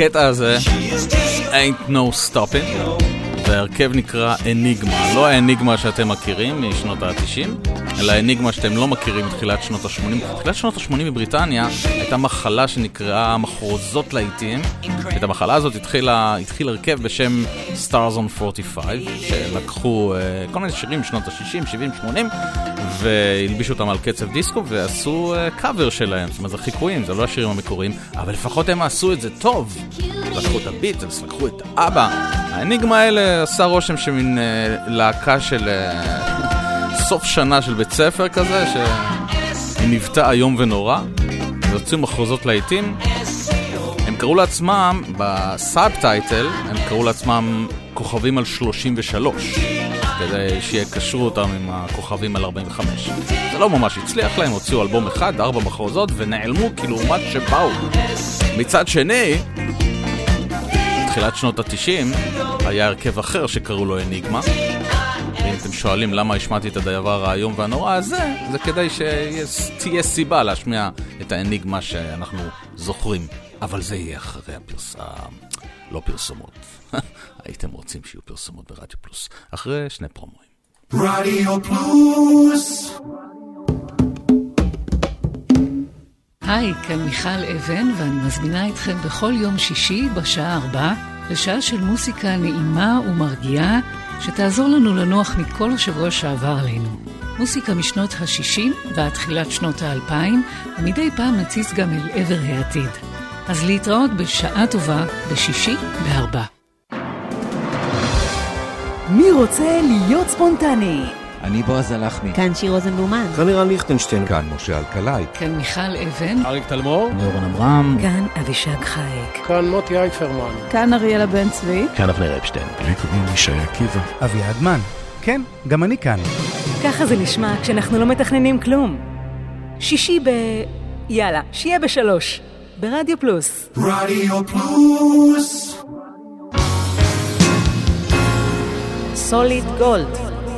הקטע 0.00 0.26
הזה, 0.26 0.58
ain't 1.50 1.90
no 1.90 2.32
stopping, 2.32 3.00
וההרכב 3.50 3.90
נקרא 3.94 4.34
אניגמה. 4.50 5.14
לא 5.14 5.26
האניגמה 5.26 5.78
שאתם 5.78 6.08
מכירים 6.08 6.70
משנות 6.70 7.02
ה-90, 7.02 7.68
אלא 8.00 8.12
האניגמה 8.12 8.52
שאתם 8.52 8.76
לא 8.76 8.88
מכירים 8.88 9.26
מתחילת 9.26 9.62
שנות 9.62 9.84
ה-80. 9.84 10.38
תחילת 10.38 10.54
שנות 10.54 10.76
ה-80 10.76 10.96
בבריטניה 10.96 11.68
הייתה 11.84 12.16
מחלה 12.16 12.68
שנקראה 12.68 13.38
מחרוזות 13.38 14.12
להיטים. 14.14 14.62
את 15.16 15.22
המחלה 15.22 15.54
הזאת 15.54 15.74
התחילה, 15.74 16.36
התחיל 16.36 16.68
הרכב 16.68 17.02
בשם 17.02 17.44
Stars 17.88 18.16
on 18.16 18.42
45, 18.42 19.04
שלקחו 19.28 20.14
uh, 20.14 20.52
כל 20.52 20.60
מיני 20.60 20.72
שירים 20.72 21.00
משנות 21.00 21.22
ה-60, 21.28 21.66
70, 21.66 21.90
80, 22.00 22.26
והלבישו 22.98 23.72
אותם 23.72 23.88
על 23.88 23.98
קצב 23.98 24.32
דיסקו 24.32 24.66
ועשו 24.66 25.34
קאבר 25.56 25.90
שלהם, 25.90 26.28
זאת 26.28 26.38
אומרת 26.38 26.50
זה 26.50 26.58
חיקויים, 26.58 27.04
זה 27.04 27.14
לא 27.14 27.24
השירים 27.24 27.50
המקוריים, 27.50 27.92
אבל 28.16 28.32
לפחות 28.32 28.68
הם 28.68 28.82
עשו 28.82 29.12
את 29.12 29.20
זה 29.20 29.30
טוב. 29.38 29.78
לקחו 30.50 30.62
את 30.62 30.74
הביטלס, 30.74 31.22
לקחו 31.22 31.46
את 31.46 31.62
אבא. 31.76 32.08
האניגמה 32.52 32.98
האלה 32.98 33.42
עשה 33.42 33.64
רושם 33.64 33.96
שמין 33.96 34.38
uh, 34.38 34.90
להקה 34.90 35.40
של 35.40 35.68
uh, 35.68 36.94
סוף 37.08 37.24
שנה 37.24 37.62
של 37.62 37.74
בית 37.74 37.90
ספר 37.90 38.28
כזה, 38.28 38.64
ניווטה 39.88 40.30
איום 40.30 40.56
ונורא, 40.58 41.00
והוציאו 41.70 42.00
מחרוזות 42.00 42.46
להיטים. 42.46 42.96
הם 44.06 44.16
קראו 44.16 44.34
לעצמם, 44.34 45.02
בסאב 45.16 45.92
טייטל, 46.00 46.46
הם 46.68 46.76
קראו 46.88 47.04
לעצמם 47.04 47.66
כוכבים 47.94 48.38
על 48.38 48.44
33. 48.44 49.54
כדי 50.18 50.60
שיקשרו 50.60 51.24
אותם 51.24 51.50
עם 51.60 51.70
הכוכבים 51.70 52.36
על 52.36 52.44
45. 52.44 53.10
זה 53.52 53.58
לא 53.58 53.70
ממש 53.70 53.98
הצליח 53.98 54.38
להם, 54.38 54.50
הוציאו 54.50 54.82
אלבום 54.82 55.06
אחד, 55.06 55.40
ארבע 55.40 55.60
מחרוזות, 55.60 56.10
ונעלמו 56.16 56.68
כאילו 56.76 56.96
לעומת 56.96 57.20
שבאו. 57.32 57.70
מצד 58.56 58.88
שני, 58.88 59.34
בתחילת 61.10 61.36
שנות 61.36 61.58
ה-90, 61.58 62.16
היה 62.66 62.86
הרכב 62.86 63.18
אחר 63.18 63.46
שקראו 63.46 63.84
לו 63.84 63.98
אניגמה. 64.00 64.40
ואם 65.34 65.54
אתם 65.60 65.72
שואלים 65.72 66.14
למה 66.14 66.34
השמעתי 66.34 66.68
את 66.68 66.76
הדבר 66.76 67.30
האיום 67.30 67.54
והנורא 67.56 67.94
הזה, 67.94 68.34
זה 68.52 68.58
כדי 68.58 68.88
שתהיה 68.90 70.02
סיבה 70.02 70.42
להשמיע 70.42 70.90
את 71.20 71.32
האניגמה 71.32 71.82
שאנחנו 71.82 72.38
זוכרים. 72.74 73.26
אבל 73.62 73.82
זה 73.82 73.96
יהיה 73.96 74.16
אחרי 74.16 74.54
הפרסם, 74.54 75.32
לא 75.90 76.02
פרסומות. 76.04 76.52
הייתם 77.44 77.70
רוצים 77.70 78.00
שיהיו 78.04 78.22
פרסומות 78.24 78.70
ברדיו 78.70 78.98
פלוס, 79.00 79.28
אחרי 79.50 79.90
שני 79.90 80.08
פרומואים. 80.08 80.50
רדיו 80.92 81.62
פלוס 81.62 82.92
היי, 86.50 86.74
כאן 86.88 87.02
מיכל 87.04 87.28
אבן, 87.28 87.90
ואני 87.96 88.26
מזמינה 88.26 88.68
אתכם 88.68 88.96
בכל 89.04 89.32
יום 89.32 89.58
שישי 89.58 90.08
בשעה 90.14 90.56
ארבע 90.56 90.92
לשעה 91.30 91.60
של 91.60 91.80
מוסיקה 91.80 92.36
נעימה 92.36 93.00
ומרגיעה, 93.06 93.80
שתעזור 94.20 94.68
לנו 94.68 94.96
לנוח 94.96 95.36
מכל 95.38 95.72
השבוע 95.72 96.10
שעבר 96.10 96.56
עלינו. 96.60 96.88
מוסיקה 97.38 97.74
משנות 97.74 98.14
ה-60 98.20 98.94
ועד 98.94 99.12
תחילת 99.12 99.50
שנות 99.50 99.82
ה-2000, 99.82 100.12
ומדי 100.78 101.10
פעם 101.16 101.36
נציץ 101.36 101.72
גם 101.72 101.90
אל 101.92 102.08
עבר 102.14 102.38
העתיד. 102.42 102.90
אז 103.48 103.64
להתראות 103.64 104.10
בשעה 104.16 104.66
טובה 104.66 105.04
בשישי 105.32 105.76
בארבע. 106.04 106.42
מי 109.10 109.30
רוצה 109.30 109.80
להיות 109.82 110.28
ספונטני? 110.28 111.19
אני 111.42 111.62
בועז 111.62 111.92
הלחמי. 111.92 112.32
כאן 112.34 112.54
שיר 112.54 112.72
רוזנבלומן. 112.72 113.26
כאן 113.36 113.46
לירן 113.46 113.68
ליכטנשטיין. 113.68 114.26
כאן 114.26 114.44
משה 114.54 114.78
אלקלעי. 114.78 115.24
כאן 115.34 115.54
מיכל 115.54 115.80
אבן. 115.80 116.46
אריק 116.46 116.64
תלמור. 116.66 117.10
אורן 117.22 117.44
אברהם. 117.44 117.98
כאן 118.02 118.26
אבישג 118.40 118.84
חייק. 118.84 119.46
כאן 119.46 119.68
מוטי 119.68 119.98
אייפרמן. 119.98 120.54
כאן 120.70 120.92
אריאלה 120.92 121.26
בן 121.26 121.50
צבי. 121.50 121.86
כאן 121.96 122.10
אבנר 122.10 122.36
אפשטיין. 122.36 122.66
לי 122.86 122.94
קוראים 122.94 123.24
ישי 123.34 123.52
עקיבא. 123.52 124.00
אביעד 124.24 124.56
מן. 124.62 124.78
כן, 125.22 125.42
גם 125.68 125.84
אני 125.84 125.98
כאן. 125.98 126.18
ככה 126.84 127.06
זה 127.06 127.16
נשמע 127.16 127.54
כשאנחנו 127.62 127.98
לא 127.98 128.06
מתכננים 128.06 128.60
כלום. 128.60 128.96
שישי 129.80 130.20
ב... 130.20 130.30
יאללה, 131.08 131.40
שיהיה 131.52 131.78
בשלוש. 131.78 132.40
ברדיו 132.80 133.20
פלוס. 133.20 133.68
רדיו 133.76 134.46
פלוס 134.46 135.80
סוליד 139.30 139.64
גולד, 139.78 140.29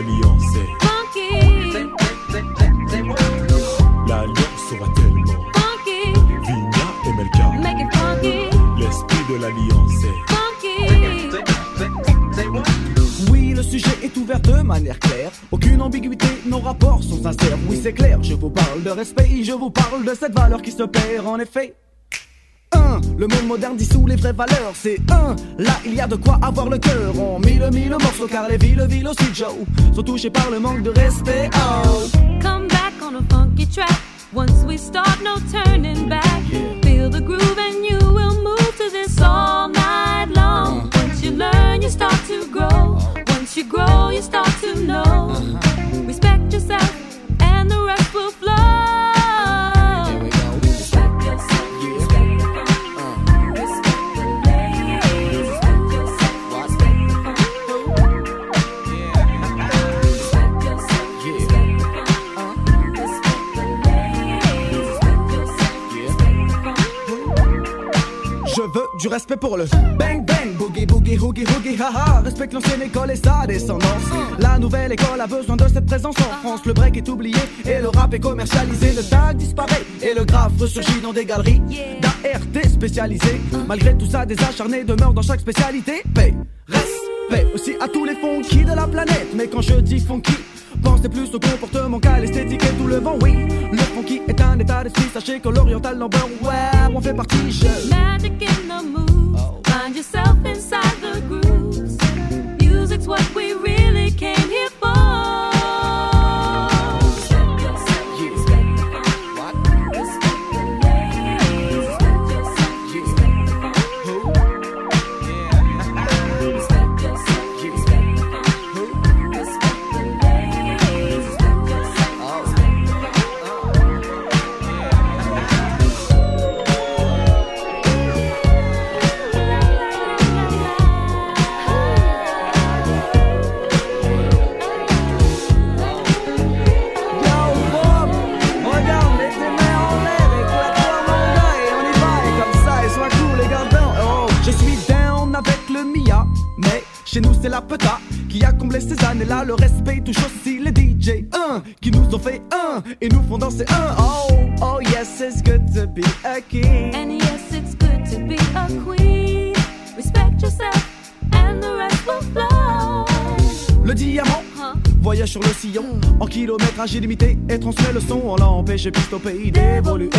L'alliance. 0.00 0.42
Funky, 0.80 1.28
L'alliance 4.08 4.60
sera 4.70 4.86
tellement. 4.94 5.44
funky, 5.54 6.12
Vigna 6.46 6.86
et 7.06 7.12
Melka. 7.16 7.50
make 7.62 7.80
it 7.80 7.94
funky, 7.94 8.50
L'esprit 8.78 9.24
de 9.28 9.40
l'alliance. 9.40 10.04
Oui, 13.30 13.52
le 13.54 13.62
sujet 13.62 13.90
est 14.02 14.16
ouvert 14.16 14.40
de 14.40 14.62
manière 14.62 14.98
claire. 14.98 15.30
Aucune 15.50 15.82
ambiguïté, 15.82 16.26
nos 16.46 16.60
rapports 16.60 17.02
sont 17.02 17.22
sincères. 17.22 17.58
Oui, 17.68 17.78
c'est 17.82 17.92
clair, 17.92 18.22
je 18.22 18.34
vous 18.34 18.50
parle 18.50 18.82
de 18.82 18.90
respect, 18.90 19.42
je 19.44 19.52
vous 19.52 19.70
parle 19.70 20.04
de 20.04 20.14
cette 20.14 20.32
valeur 20.32 20.62
qui 20.62 20.70
se 20.72 20.82
perd 20.84 21.26
en 21.26 21.38
effet. 21.38 21.74
Un, 22.72 23.00
le 23.18 23.26
monde 23.26 23.46
moderne 23.46 23.76
dissout 23.76 24.06
les 24.06 24.16
vraies 24.16 24.32
valeurs. 24.32 24.72
C'est 24.74 25.00
un, 25.10 25.34
là 25.58 25.72
il 25.84 25.94
y 25.94 26.00
a 26.00 26.06
de 26.06 26.16
quoi 26.16 26.38
avoir 26.42 26.68
le 26.68 26.78
cœur. 26.78 27.12
On 27.18 27.38
mille 27.38 27.68
mille 27.72 27.90
morceaux 27.90 28.28
car 28.28 28.48
les 28.48 28.56
villes, 28.56 28.86
villes 28.88 29.08
aussi 29.08 29.34
Joe 29.34 29.54
sont 29.94 30.02
touchées 30.02 30.30
par 30.30 30.50
le 30.50 30.60
manque 30.60 30.82
de 30.82 30.90
respect. 30.90 31.50
Oh. 31.54 32.08
Come 32.40 32.68
back 32.68 32.92
on 33.02 33.16
a 33.16 33.22
funky 33.30 33.66
track. 33.66 33.90
Once 34.32 34.64
we 34.64 34.78
start, 34.78 35.20
no 35.24 35.36
turning 35.50 36.08
back. 36.08 36.42
Feel 36.82 37.10
the 37.10 37.20
groove 37.20 37.58
and 37.58 37.84
you 37.84 37.98
will 37.98 38.40
move 38.42 38.76
to 38.78 38.88
this 38.90 39.20
all 39.20 39.68
night 39.68 40.28
long. 40.34 40.88
Once 40.94 41.22
you 41.22 41.32
learn, 41.32 41.82
you 41.82 41.90
start 41.90 42.14
to 42.28 42.46
grow. 42.52 42.98
Once 43.28 43.56
you 43.56 43.64
grow, 43.64 44.10
you 44.10 44.22
start 44.22 44.50
to 44.60 44.76
know. 44.86 45.30
Respect 45.30 45.79
du 69.00 69.08
respect 69.08 69.36
pour 69.36 69.56
le 69.56 69.64
bang 69.98 70.24
bang, 70.26 70.54
boogie 70.58 70.84
boogie 70.84 71.16
hoogie 71.16 71.44
hoogie 71.44 71.76
haha. 71.80 72.20
Respecte 72.20 72.52
l'ancienne 72.52 72.82
école 72.82 73.10
et 73.10 73.16
sa 73.16 73.46
descendance. 73.46 74.02
La 74.38 74.58
nouvelle 74.58 74.92
école 74.92 75.20
a 75.20 75.26
besoin 75.26 75.56
de 75.56 75.66
cette 75.68 75.86
présence 75.86 76.16
en 76.18 76.42
France. 76.42 76.60
Le 76.66 76.74
break 76.74 76.98
est 76.98 77.08
oublié 77.08 77.38
et 77.64 77.80
le 77.80 77.88
rap 77.88 78.12
est 78.12 78.20
commercialisé. 78.20 78.92
Le 78.92 79.02
tag 79.02 79.38
disparaît 79.38 79.82
et 80.02 80.14
le 80.14 80.24
graphe 80.24 80.52
ressurgit 80.58 81.00
dans 81.00 81.12
des 81.12 81.24
galeries 81.24 81.62
d'ART 82.00 82.68
spécialisées. 82.68 83.40
Malgré 83.66 83.96
tout 83.96 84.06
ça, 84.06 84.26
des 84.26 84.38
acharnés 84.42 84.84
demeurent 84.84 85.14
dans 85.14 85.22
chaque 85.22 85.40
spécialité. 85.40 86.02
Paix, 86.14 86.34
respect 86.68 87.46
aussi 87.54 87.72
à 87.80 87.88
tous 87.88 88.04
les 88.04 88.16
funky 88.16 88.64
de 88.64 88.74
la 88.74 88.86
planète. 88.86 89.28
Mais 89.34 89.46
quand 89.46 89.62
je 89.62 89.74
dis 89.76 90.00
funky, 90.00 90.34
Pensez 90.82 91.08
plus 91.08 91.34
au 91.34 91.40
comportement 91.40 91.98
qu'à 91.98 92.18
l'esthétique 92.18 92.62
et 92.64 92.76
tout 92.76 92.86
le 92.86 92.96
vent, 92.96 93.16
oui. 93.22 93.32
Le 93.72 93.78
funky 93.78 94.22
est 94.28 94.40
un 94.40 94.58
état 94.58 94.82
d'esprit, 94.82 95.06
sachez 95.12 95.40
que 95.40 95.48
l'oriental 95.48 95.98
number, 95.98 96.26
ouais, 96.42 96.94
on 96.94 97.00
fait 97.00 97.14
partie, 97.14 97.50
je. 97.50 97.90
Magic 97.90 98.42
in 98.42 98.68
the 98.68 98.84
moves. 98.84 99.40
Find 99.66 99.94
yourself 99.94 100.36
inside 100.44 101.00
the. 101.02 101.49
C'est 147.40 147.48
la 147.48 147.60
peta 147.60 147.98
qui 148.28 148.44
a 148.44 148.52
comblé 148.52 148.80
ces 148.80 149.02
années-là. 149.04 149.44
Le 149.44 149.54
respect 149.54 150.00
touche 150.04 150.18
aussi 150.24 150.58
les 150.58 150.70
DJ, 150.70 151.24
un 151.32 151.62
qui 151.80 151.90
nous 151.90 152.14
ont 152.14 152.18
fait 152.18 152.42
un 152.52 152.82
et 153.00 153.08
nous 153.08 153.22
font 153.22 153.38
danser 153.38 153.64
un. 153.68 153.96
Oh, 153.98 154.28
oh 154.62 154.80
yes, 154.80 155.20
it's 155.20 155.42
good 155.42 155.62
to 155.74 155.86
be 155.86 156.02
a 156.24 156.40
king. 156.40 156.94
And 156.94 157.12
yes, 157.12 157.52
it's 157.52 157.74
good 157.74 158.04
to 158.12 158.26
be 158.26 158.36
a 158.54 158.66
queen. 158.84 159.54
Respect 159.96 160.42
yourself, 160.42 161.12
and 161.32 161.60
the 161.62 161.74
rest 161.76 162.06
will 162.06 162.22
flow. 162.32 163.04
Le 163.84 163.94
diamant 163.94 164.42
voyage 165.01 165.29
sur 165.29 165.41
le 165.41 165.49
sillon 165.49 165.85
en 166.19 166.25
kilométrage 166.25 166.93
illimité 166.95 167.37
et 167.49 167.59
transmet 167.59 167.93
le 167.93 167.99
son. 167.99 168.21
On 168.25 168.35
l'empêche 168.35 168.89
piste 168.89 169.13
au 169.13 169.19
pays 169.19 169.51
d'évoluer. 169.51 170.09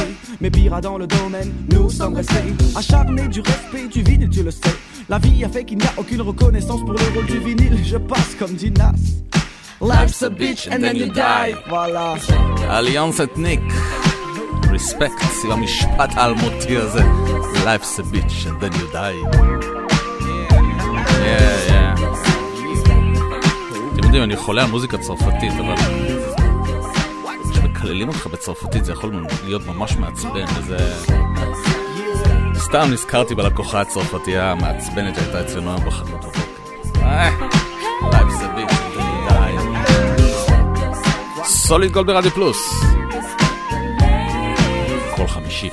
Mais 0.40 0.50
pire 0.50 0.80
dans 0.80 0.98
le 0.98 1.06
domaine, 1.06 1.52
nous 1.72 1.90
sommes 1.90 2.14
restés 2.14 2.54
acharnés 2.74 3.28
du 3.28 3.40
respect 3.40 3.88
du 3.88 4.02
vinyle, 4.02 4.30
tu 4.30 4.42
le 4.42 4.50
sais. 4.50 4.76
La 5.08 5.18
vie 5.18 5.44
a 5.44 5.48
fait 5.48 5.64
qu'il 5.64 5.78
n'y 5.78 5.86
a 5.86 5.92
aucune 5.96 6.22
reconnaissance 6.22 6.80
pour 6.80 6.92
le 6.92 7.00
rôle 7.14 7.26
du 7.26 7.38
vinyle. 7.38 7.78
Je 7.84 7.96
passe 7.96 8.34
comme 8.38 8.54
dit 8.54 8.70
Nas. 8.70 8.92
Life's 9.80 10.22
a 10.22 10.30
bitch 10.30 10.68
and 10.68 10.80
then 10.80 10.96
you 10.96 11.06
die. 11.06 11.54
Voilà. 11.68 12.14
אליאנס 12.70 13.20
אתניק. 13.20 13.60
רספקט, 14.72 15.22
סביב 15.32 15.52
המשפט 15.52 16.10
האלמותי 16.16 16.76
הזה. 16.76 17.04
Life's 17.64 17.98
a 17.98 18.02
bitch 18.02 18.46
and 18.46 18.60
then 18.60 18.72
you 18.72 18.86
die. 18.92 19.14
Yeah, 21.24 21.59
yeah. 21.59 21.59
אתם 21.59 21.59
יודעים, 24.11 24.23
אני 24.23 24.37
חולה 24.37 24.63
על 24.63 24.69
מוזיקה 24.69 24.97
צרפתית, 24.97 25.51
אבל... 25.59 25.75
כשמקללים 27.51 28.07
אותך 28.07 28.27
בצרפתית 28.27 28.85
זה 28.85 28.91
יכול 28.91 29.25
להיות 29.45 29.67
ממש 29.67 29.95
מעצבן, 29.95 30.45
וזה... 30.57 30.77
סתם 32.55 32.87
נזכרתי 32.91 33.35
בלקוחה 33.35 33.81
הצרפתייה 33.81 34.51
המעצבנת 34.51 35.15
שהייתה 35.15 35.41
אצלנו 35.41 35.69
היום 35.69 35.85
בחנות 35.85 36.21
בבוקר. 36.21 36.39
אה. 37.03 37.29
סוליד 41.43 41.91
גולד 41.91 42.07
ברדיו 42.07 42.31
פלוס. 42.31 42.83
כל 45.15 45.27
חמישי, 45.27 45.69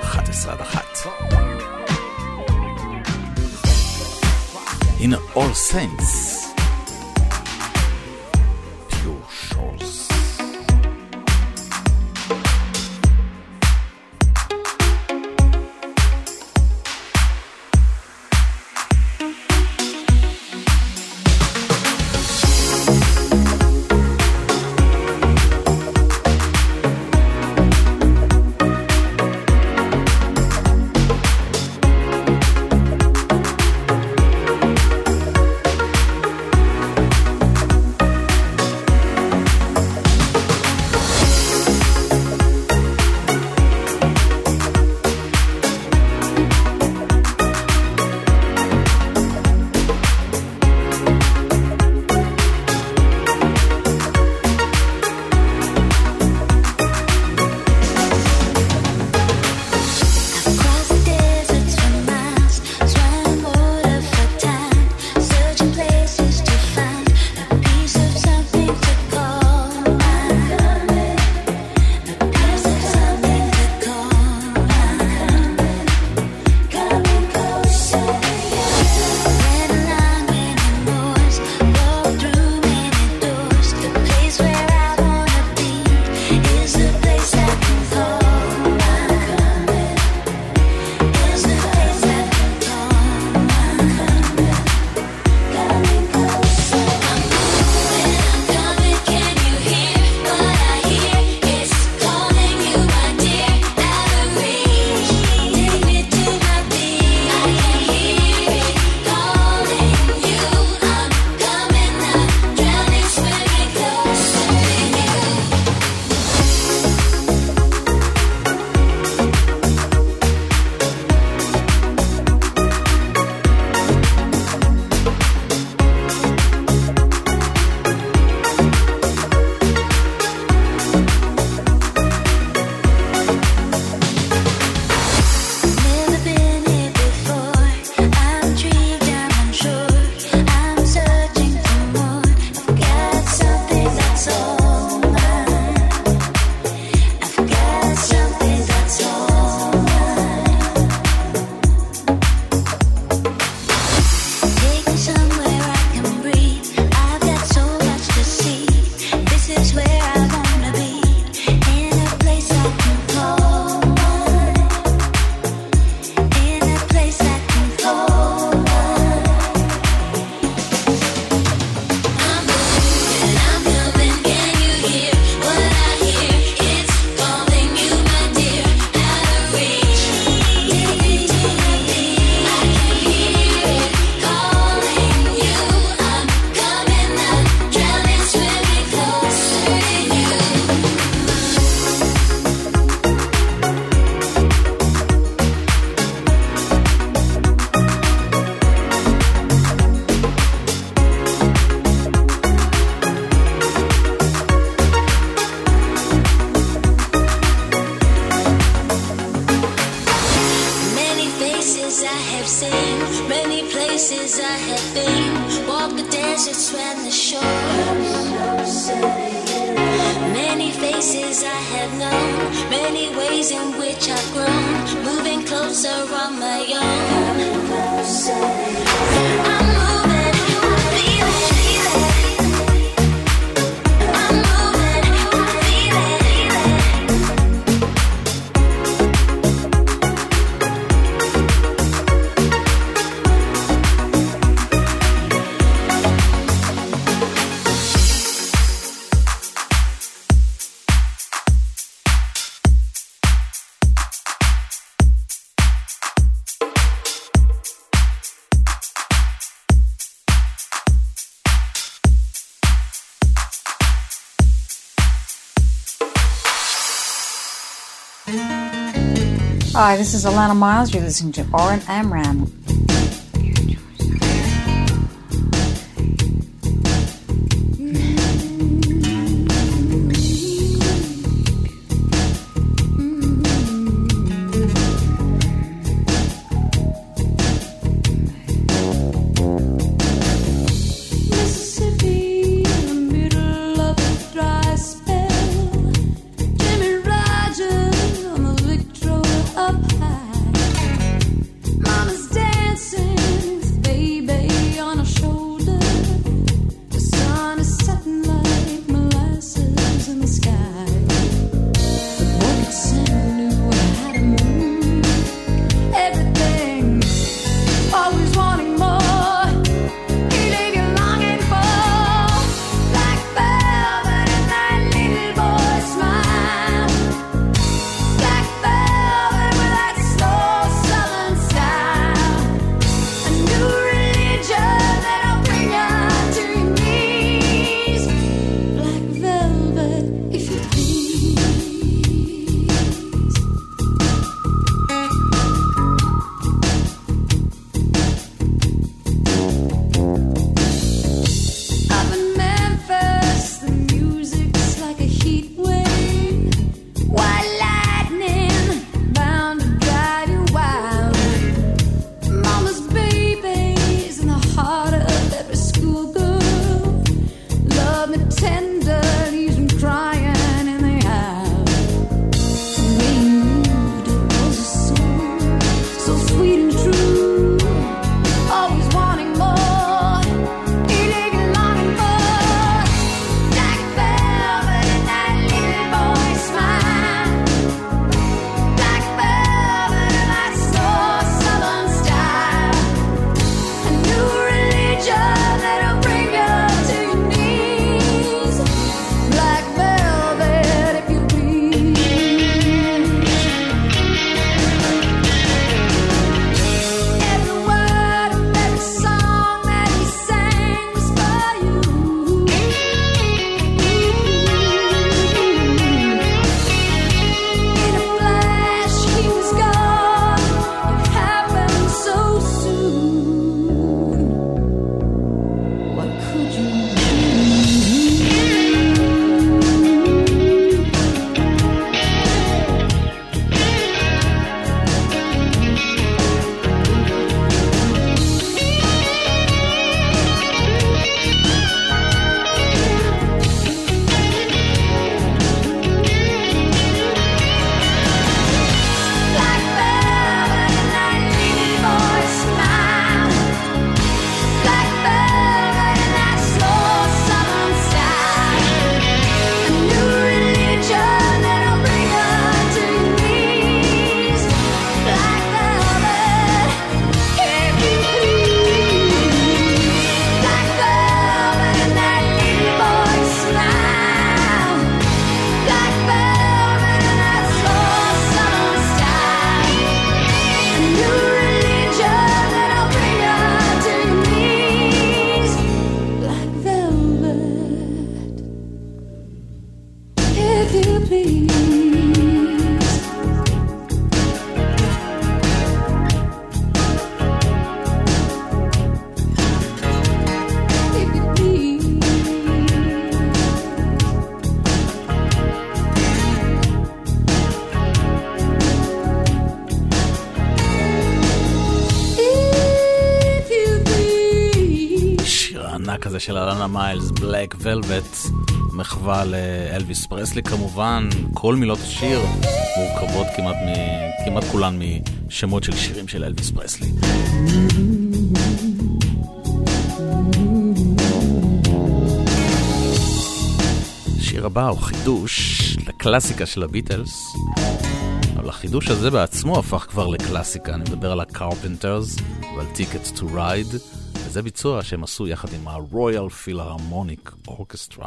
11 0.00 0.52
עד 0.52 0.60
1. 0.60 0.84
הנה 5.00 5.16
All 5.34 5.72
Saints. 5.72 6.29
Hi, 269.82 269.96
this 269.96 270.12
is 270.12 270.26
Alana 270.26 270.54
Miles. 270.54 270.92
You're 270.92 271.02
listening 271.02 271.32
to 271.32 271.46
Oren 271.54 271.80
Amram 271.88 272.59
של 516.20 516.36
אלנה 516.36 516.66
מיילס, 516.66 517.10
Black 517.10 517.54
Velvet, 517.58 518.16
מחווה 518.72 519.24
לאלוויס 519.24 520.06
פרסלי 520.06 520.42
כמובן, 520.42 521.08
כל 521.34 521.56
מילות 521.56 521.78
השיר 521.78 522.20
מורכבות 522.76 523.26
כמעט, 523.36 523.56
מ... 523.56 523.68
כמעט 524.24 524.44
כולן 524.44 524.78
משמות 525.26 525.64
של 525.64 525.76
שירים 525.76 526.08
של 526.08 526.24
אלוויס 526.24 526.50
פרסלי. 526.50 526.88
השיר 534.18 534.46
הבא 534.46 534.68
הוא 534.68 534.78
חידוש 534.78 535.60
לקלאסיקה 535.88 536.46
של 536.46 536.62
הביטלס. 536.62 537.34
אבל 538.36 538.48
החידוש 538.48 538.88
הזה 538.88 539.10
בעצמו 539.10 539.58
הפך 539.58 539.86
כבר 539.90 540.06
לקלאסיקה, 540.06 540.74
אני 540.74 540.82
מדבר 540.82 541.12
על 541.12 541.20
הקרפנטרס 541.20 542.16
ועל 542.56 542.66
טיקט 542.74 543.16
טו 543.16 543.26
רייד. 543.34 543.66
וזה 544.30 544.42
ביצוע 544.42 544.82
שהם 544.82 545.04
עשו 545.04 545.26
יחד 545.26 545.48
עם 545.54 545.68
ה-Royal 545.68 546.46
Philharmonic 546.46 547.48
Orchestra. 547.48 548.06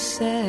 said. 0.00 0.39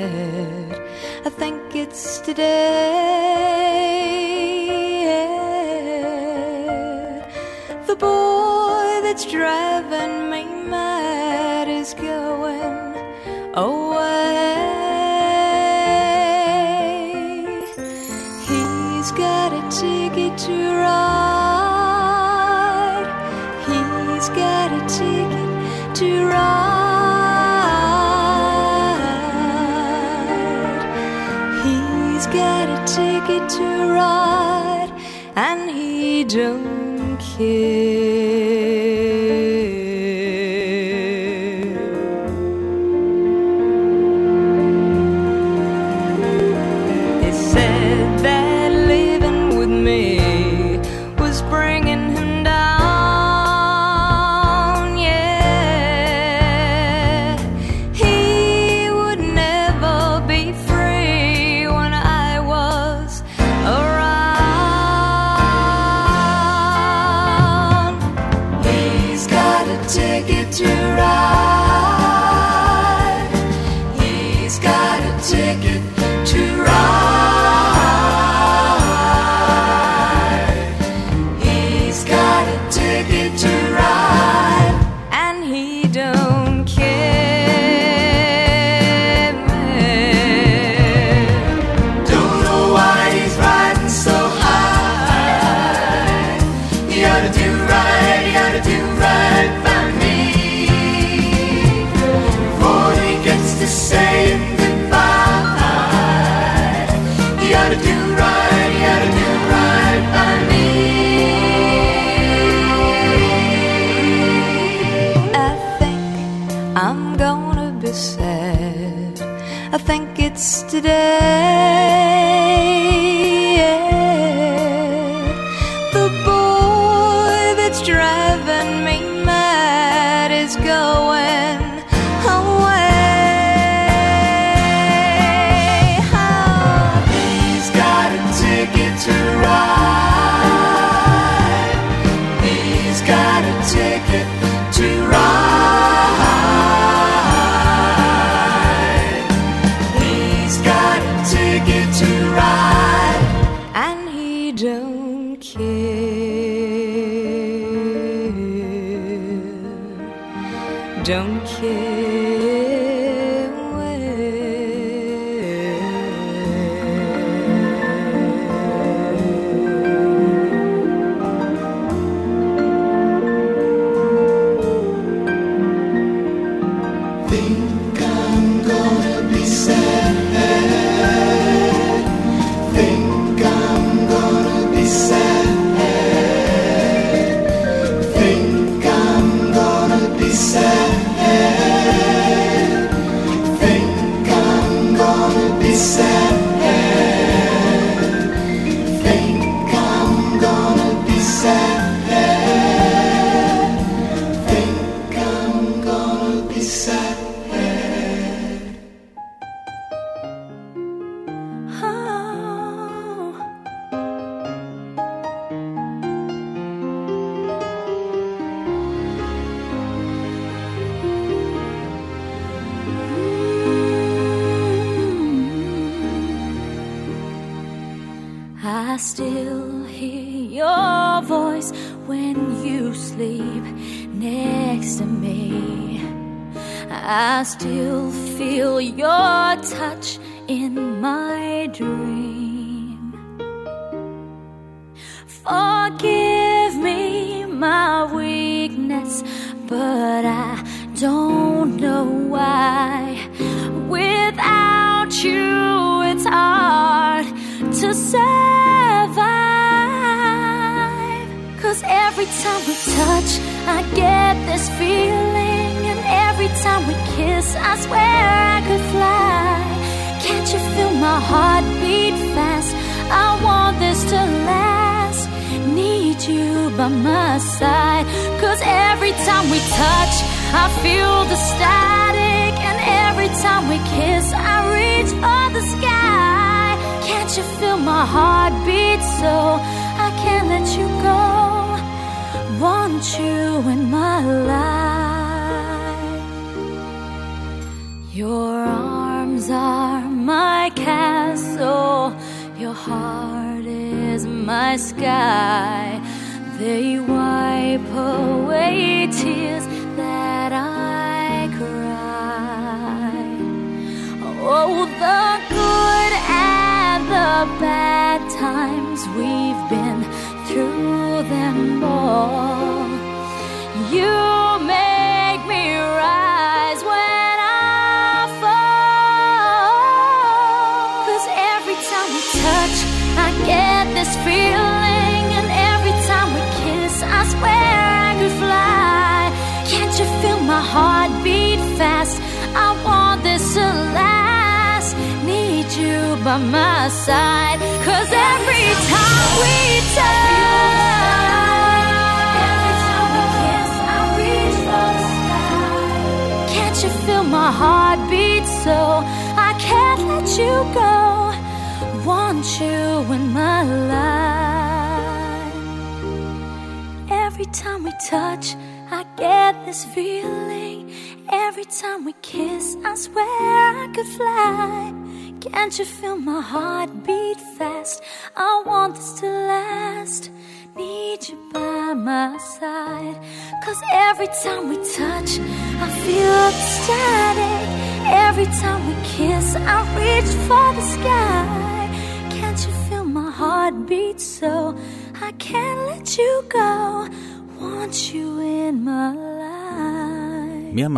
don't 161.04 161.44
care. 161.46 162.91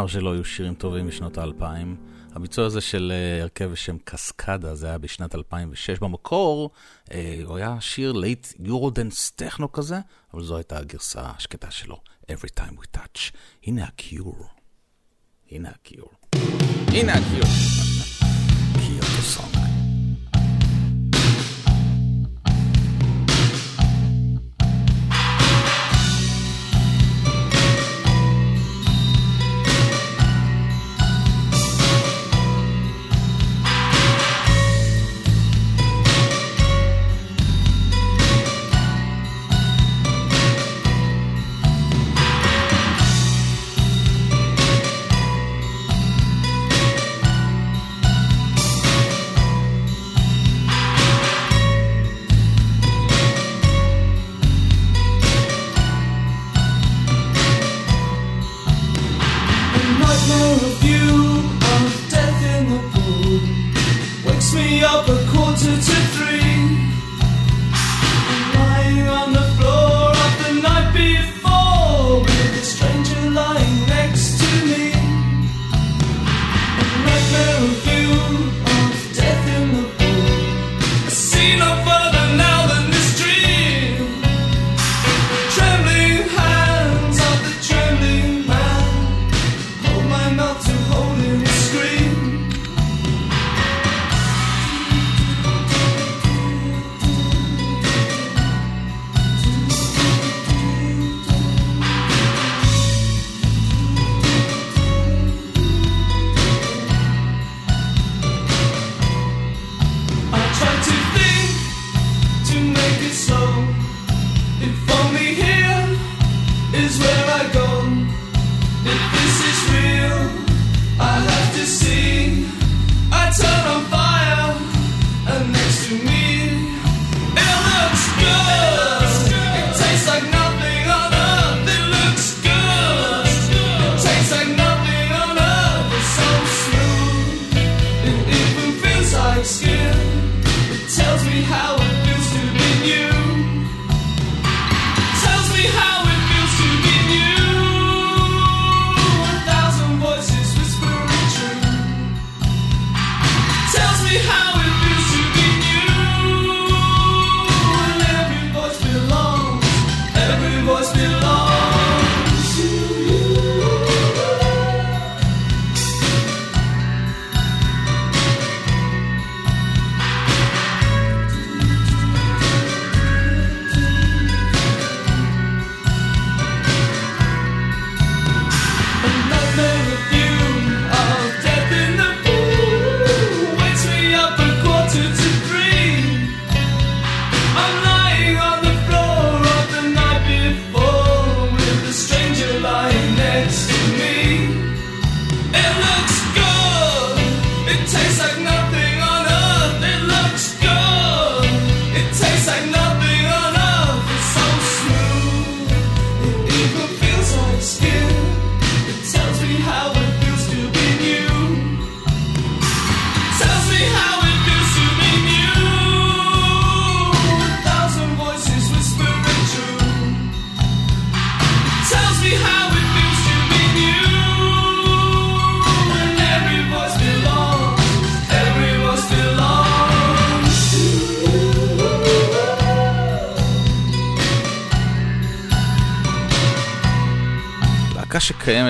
אמר 0.04 0.12
שלא 0.12 0.34
היו 0.34 0.46
שירים 0.46 0.76
טובים 0.76 1.08
משנות 1.08 1.38
האלפיים. 1.38 1.96
הביצוע 2.36 2.66
הזה 2.66 2.82
של 2.82 3.12
אה, 3.16 3.42
הרכב 3.42 3.66
בשם 3.66 3.98
קסקדה, 4.04 4.76
זה 4.76 4.88
היה 4.88 4.98
בשנת 4.98 5.36
2006 5.36 6.00
במקור, 6.00 6.72
אה, 7.12 7.40
הוא 7.46 7.58
היה 7.58 7.78
שיר 7.80 8.12
light 8.12 8.48
Eurodance 8.60 9.32
טכנו 9.32 9.72
כזה, 9.72 10.00
אבל 10.34 10.44
זו 10.44 10.56
הייתה 10.56 10.78
הגרסה 10.78 11.22
השקטה 11.38 11.72
שלו, 11.72 12.02
Every 12.32 12.60
Time 12.60 12.74
We 12.80 12.98
Touch. 12.98 13.36
הנה 13.64 13.84
הקיור. 13.84 14.46
הנה 15.52 15.70
הקיור. 15.70 16.12
הנה 16.88 17.14
הקיור. 17.14 17.50
קיור 18.88 19.22
song. 19.22 19.53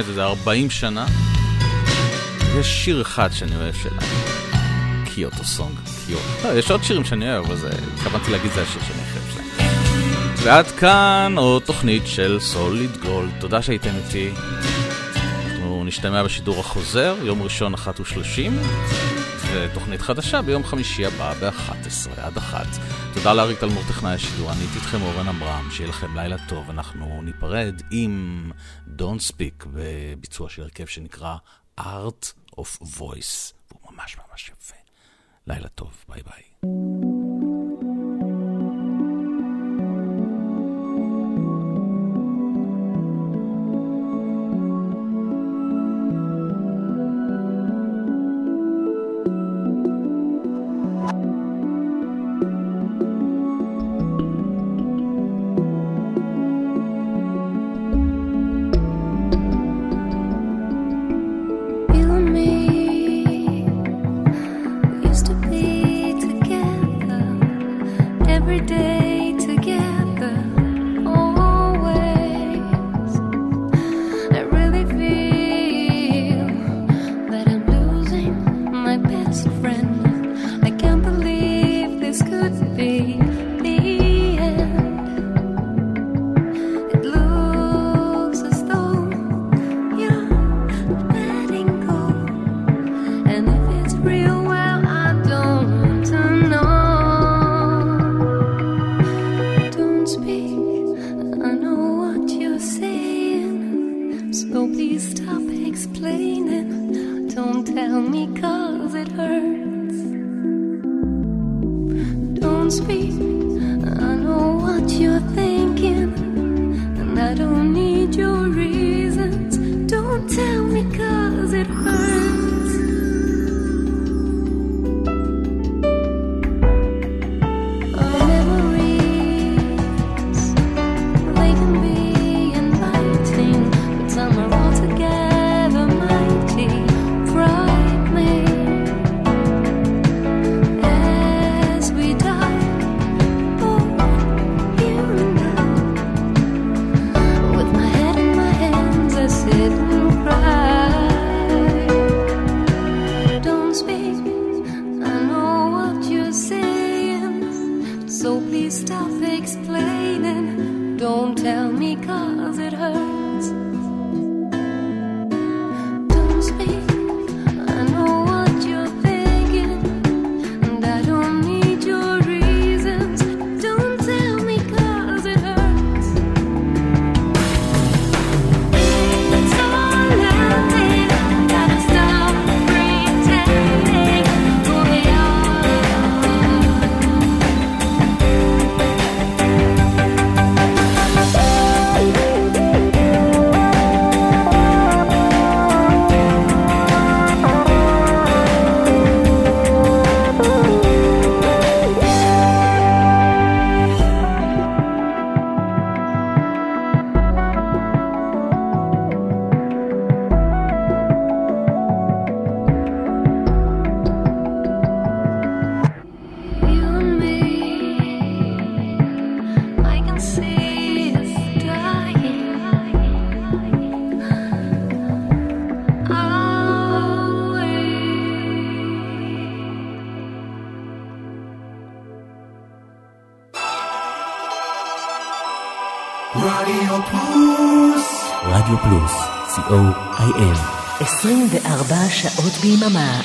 באמת, 0.04 0.10
איזה 0.10 0.24
40 0.24 0.70
שנה. 0.70 1.06
יש 2.60 2.68
שיר 2.68 3.02
אחד 3.02 3.30
שאני 3.32 3.56
אוהב 3.56 3.76
שלה. 3.76 4.02
קיוטו 5.06 5.44
סונג, 5.44 5.76
קיוטו. 6.08 6.24
לא, 6.44 6.60
יש 6.60 6.72
עוד 6.72 6.84
שירים 6.84 7.06
שאני 7.06 7.38
אוהב, 7.38 7.52
אז 7.52 7.68
התכוונתי 7.94 8.32
להגיד 8.32 8.52
זה 8.52 8.62
השיר 8.62 8.82
שאני 8.88 9.00
אוהב 9.00 9.34
שלהם. 9.34 9.70
ועד 10.36 10.68
כאן 10.68 11.36
עוד 11.38 11.62
תוכנית 11.62 12.04
של 12.06 12.38
סוליד 12.42 12.98
גולד. 12.98 13.30
תודה 13.40 13.62
שהייתם 13.62 13.92
איתי. 14.06 14.32
אנחנו 15.46 15.84
נשתמע 15.86 16.24
בשידור 16.24 16.60
החוזר, 16.60 17.16
יום 17.24 17.44
ראשון, 17.44 17.74
אחת 17.74 18.00
ושלושים. 18.00 18.60
ותוכנית 19.56 20.02
חדשה 20.02 20.42
ביום 20.42 20.64
חמישי 20.64 21.06
הבא 21.06 21.34
ב-11 21.34 22.22
עד 22.22 22.38
1. 22.38 22.66
תודה 23.14 23.34
לאריק 23.34 23.60
תלמור 23.60 23.84
טכנאי 23.88 24.14
השידור, 24.14 24.52
אני 24.52 24.60
הייתי 24.60 24.76
איתכם 24.76 25.02
אורן 25.02 25.28
עמרם, 25.28 25.68
שיהיה 25.72 25.90
לכם 25.90 26.16
לילה 26.16 26.36
טוב, 26.50 26.70
אנחנו 26.70 27.22
ניפרד 27.22 27.82
עם 27.92 28.52
Don't 28.98 29.32
Speak 29.32 29.66
בביצוע 29.74 30.50
של 30.50 30.62
הרכב 30.62 30.86
שנקרא 30.86 31.36
Art 31.80 32.34
of 32.52 32.82
Voice, 32.82 33.54
והוא 33.72 33.92
ממש 33.92 34.18
ממש 34.18 34.50
יפה. 34.50 34.76
לילה 35.48 35.68
טוב, 35.68 36.06
ביי 36.10 36.22
ביי. 36.24 37.23
Mamá. 242.84 243.23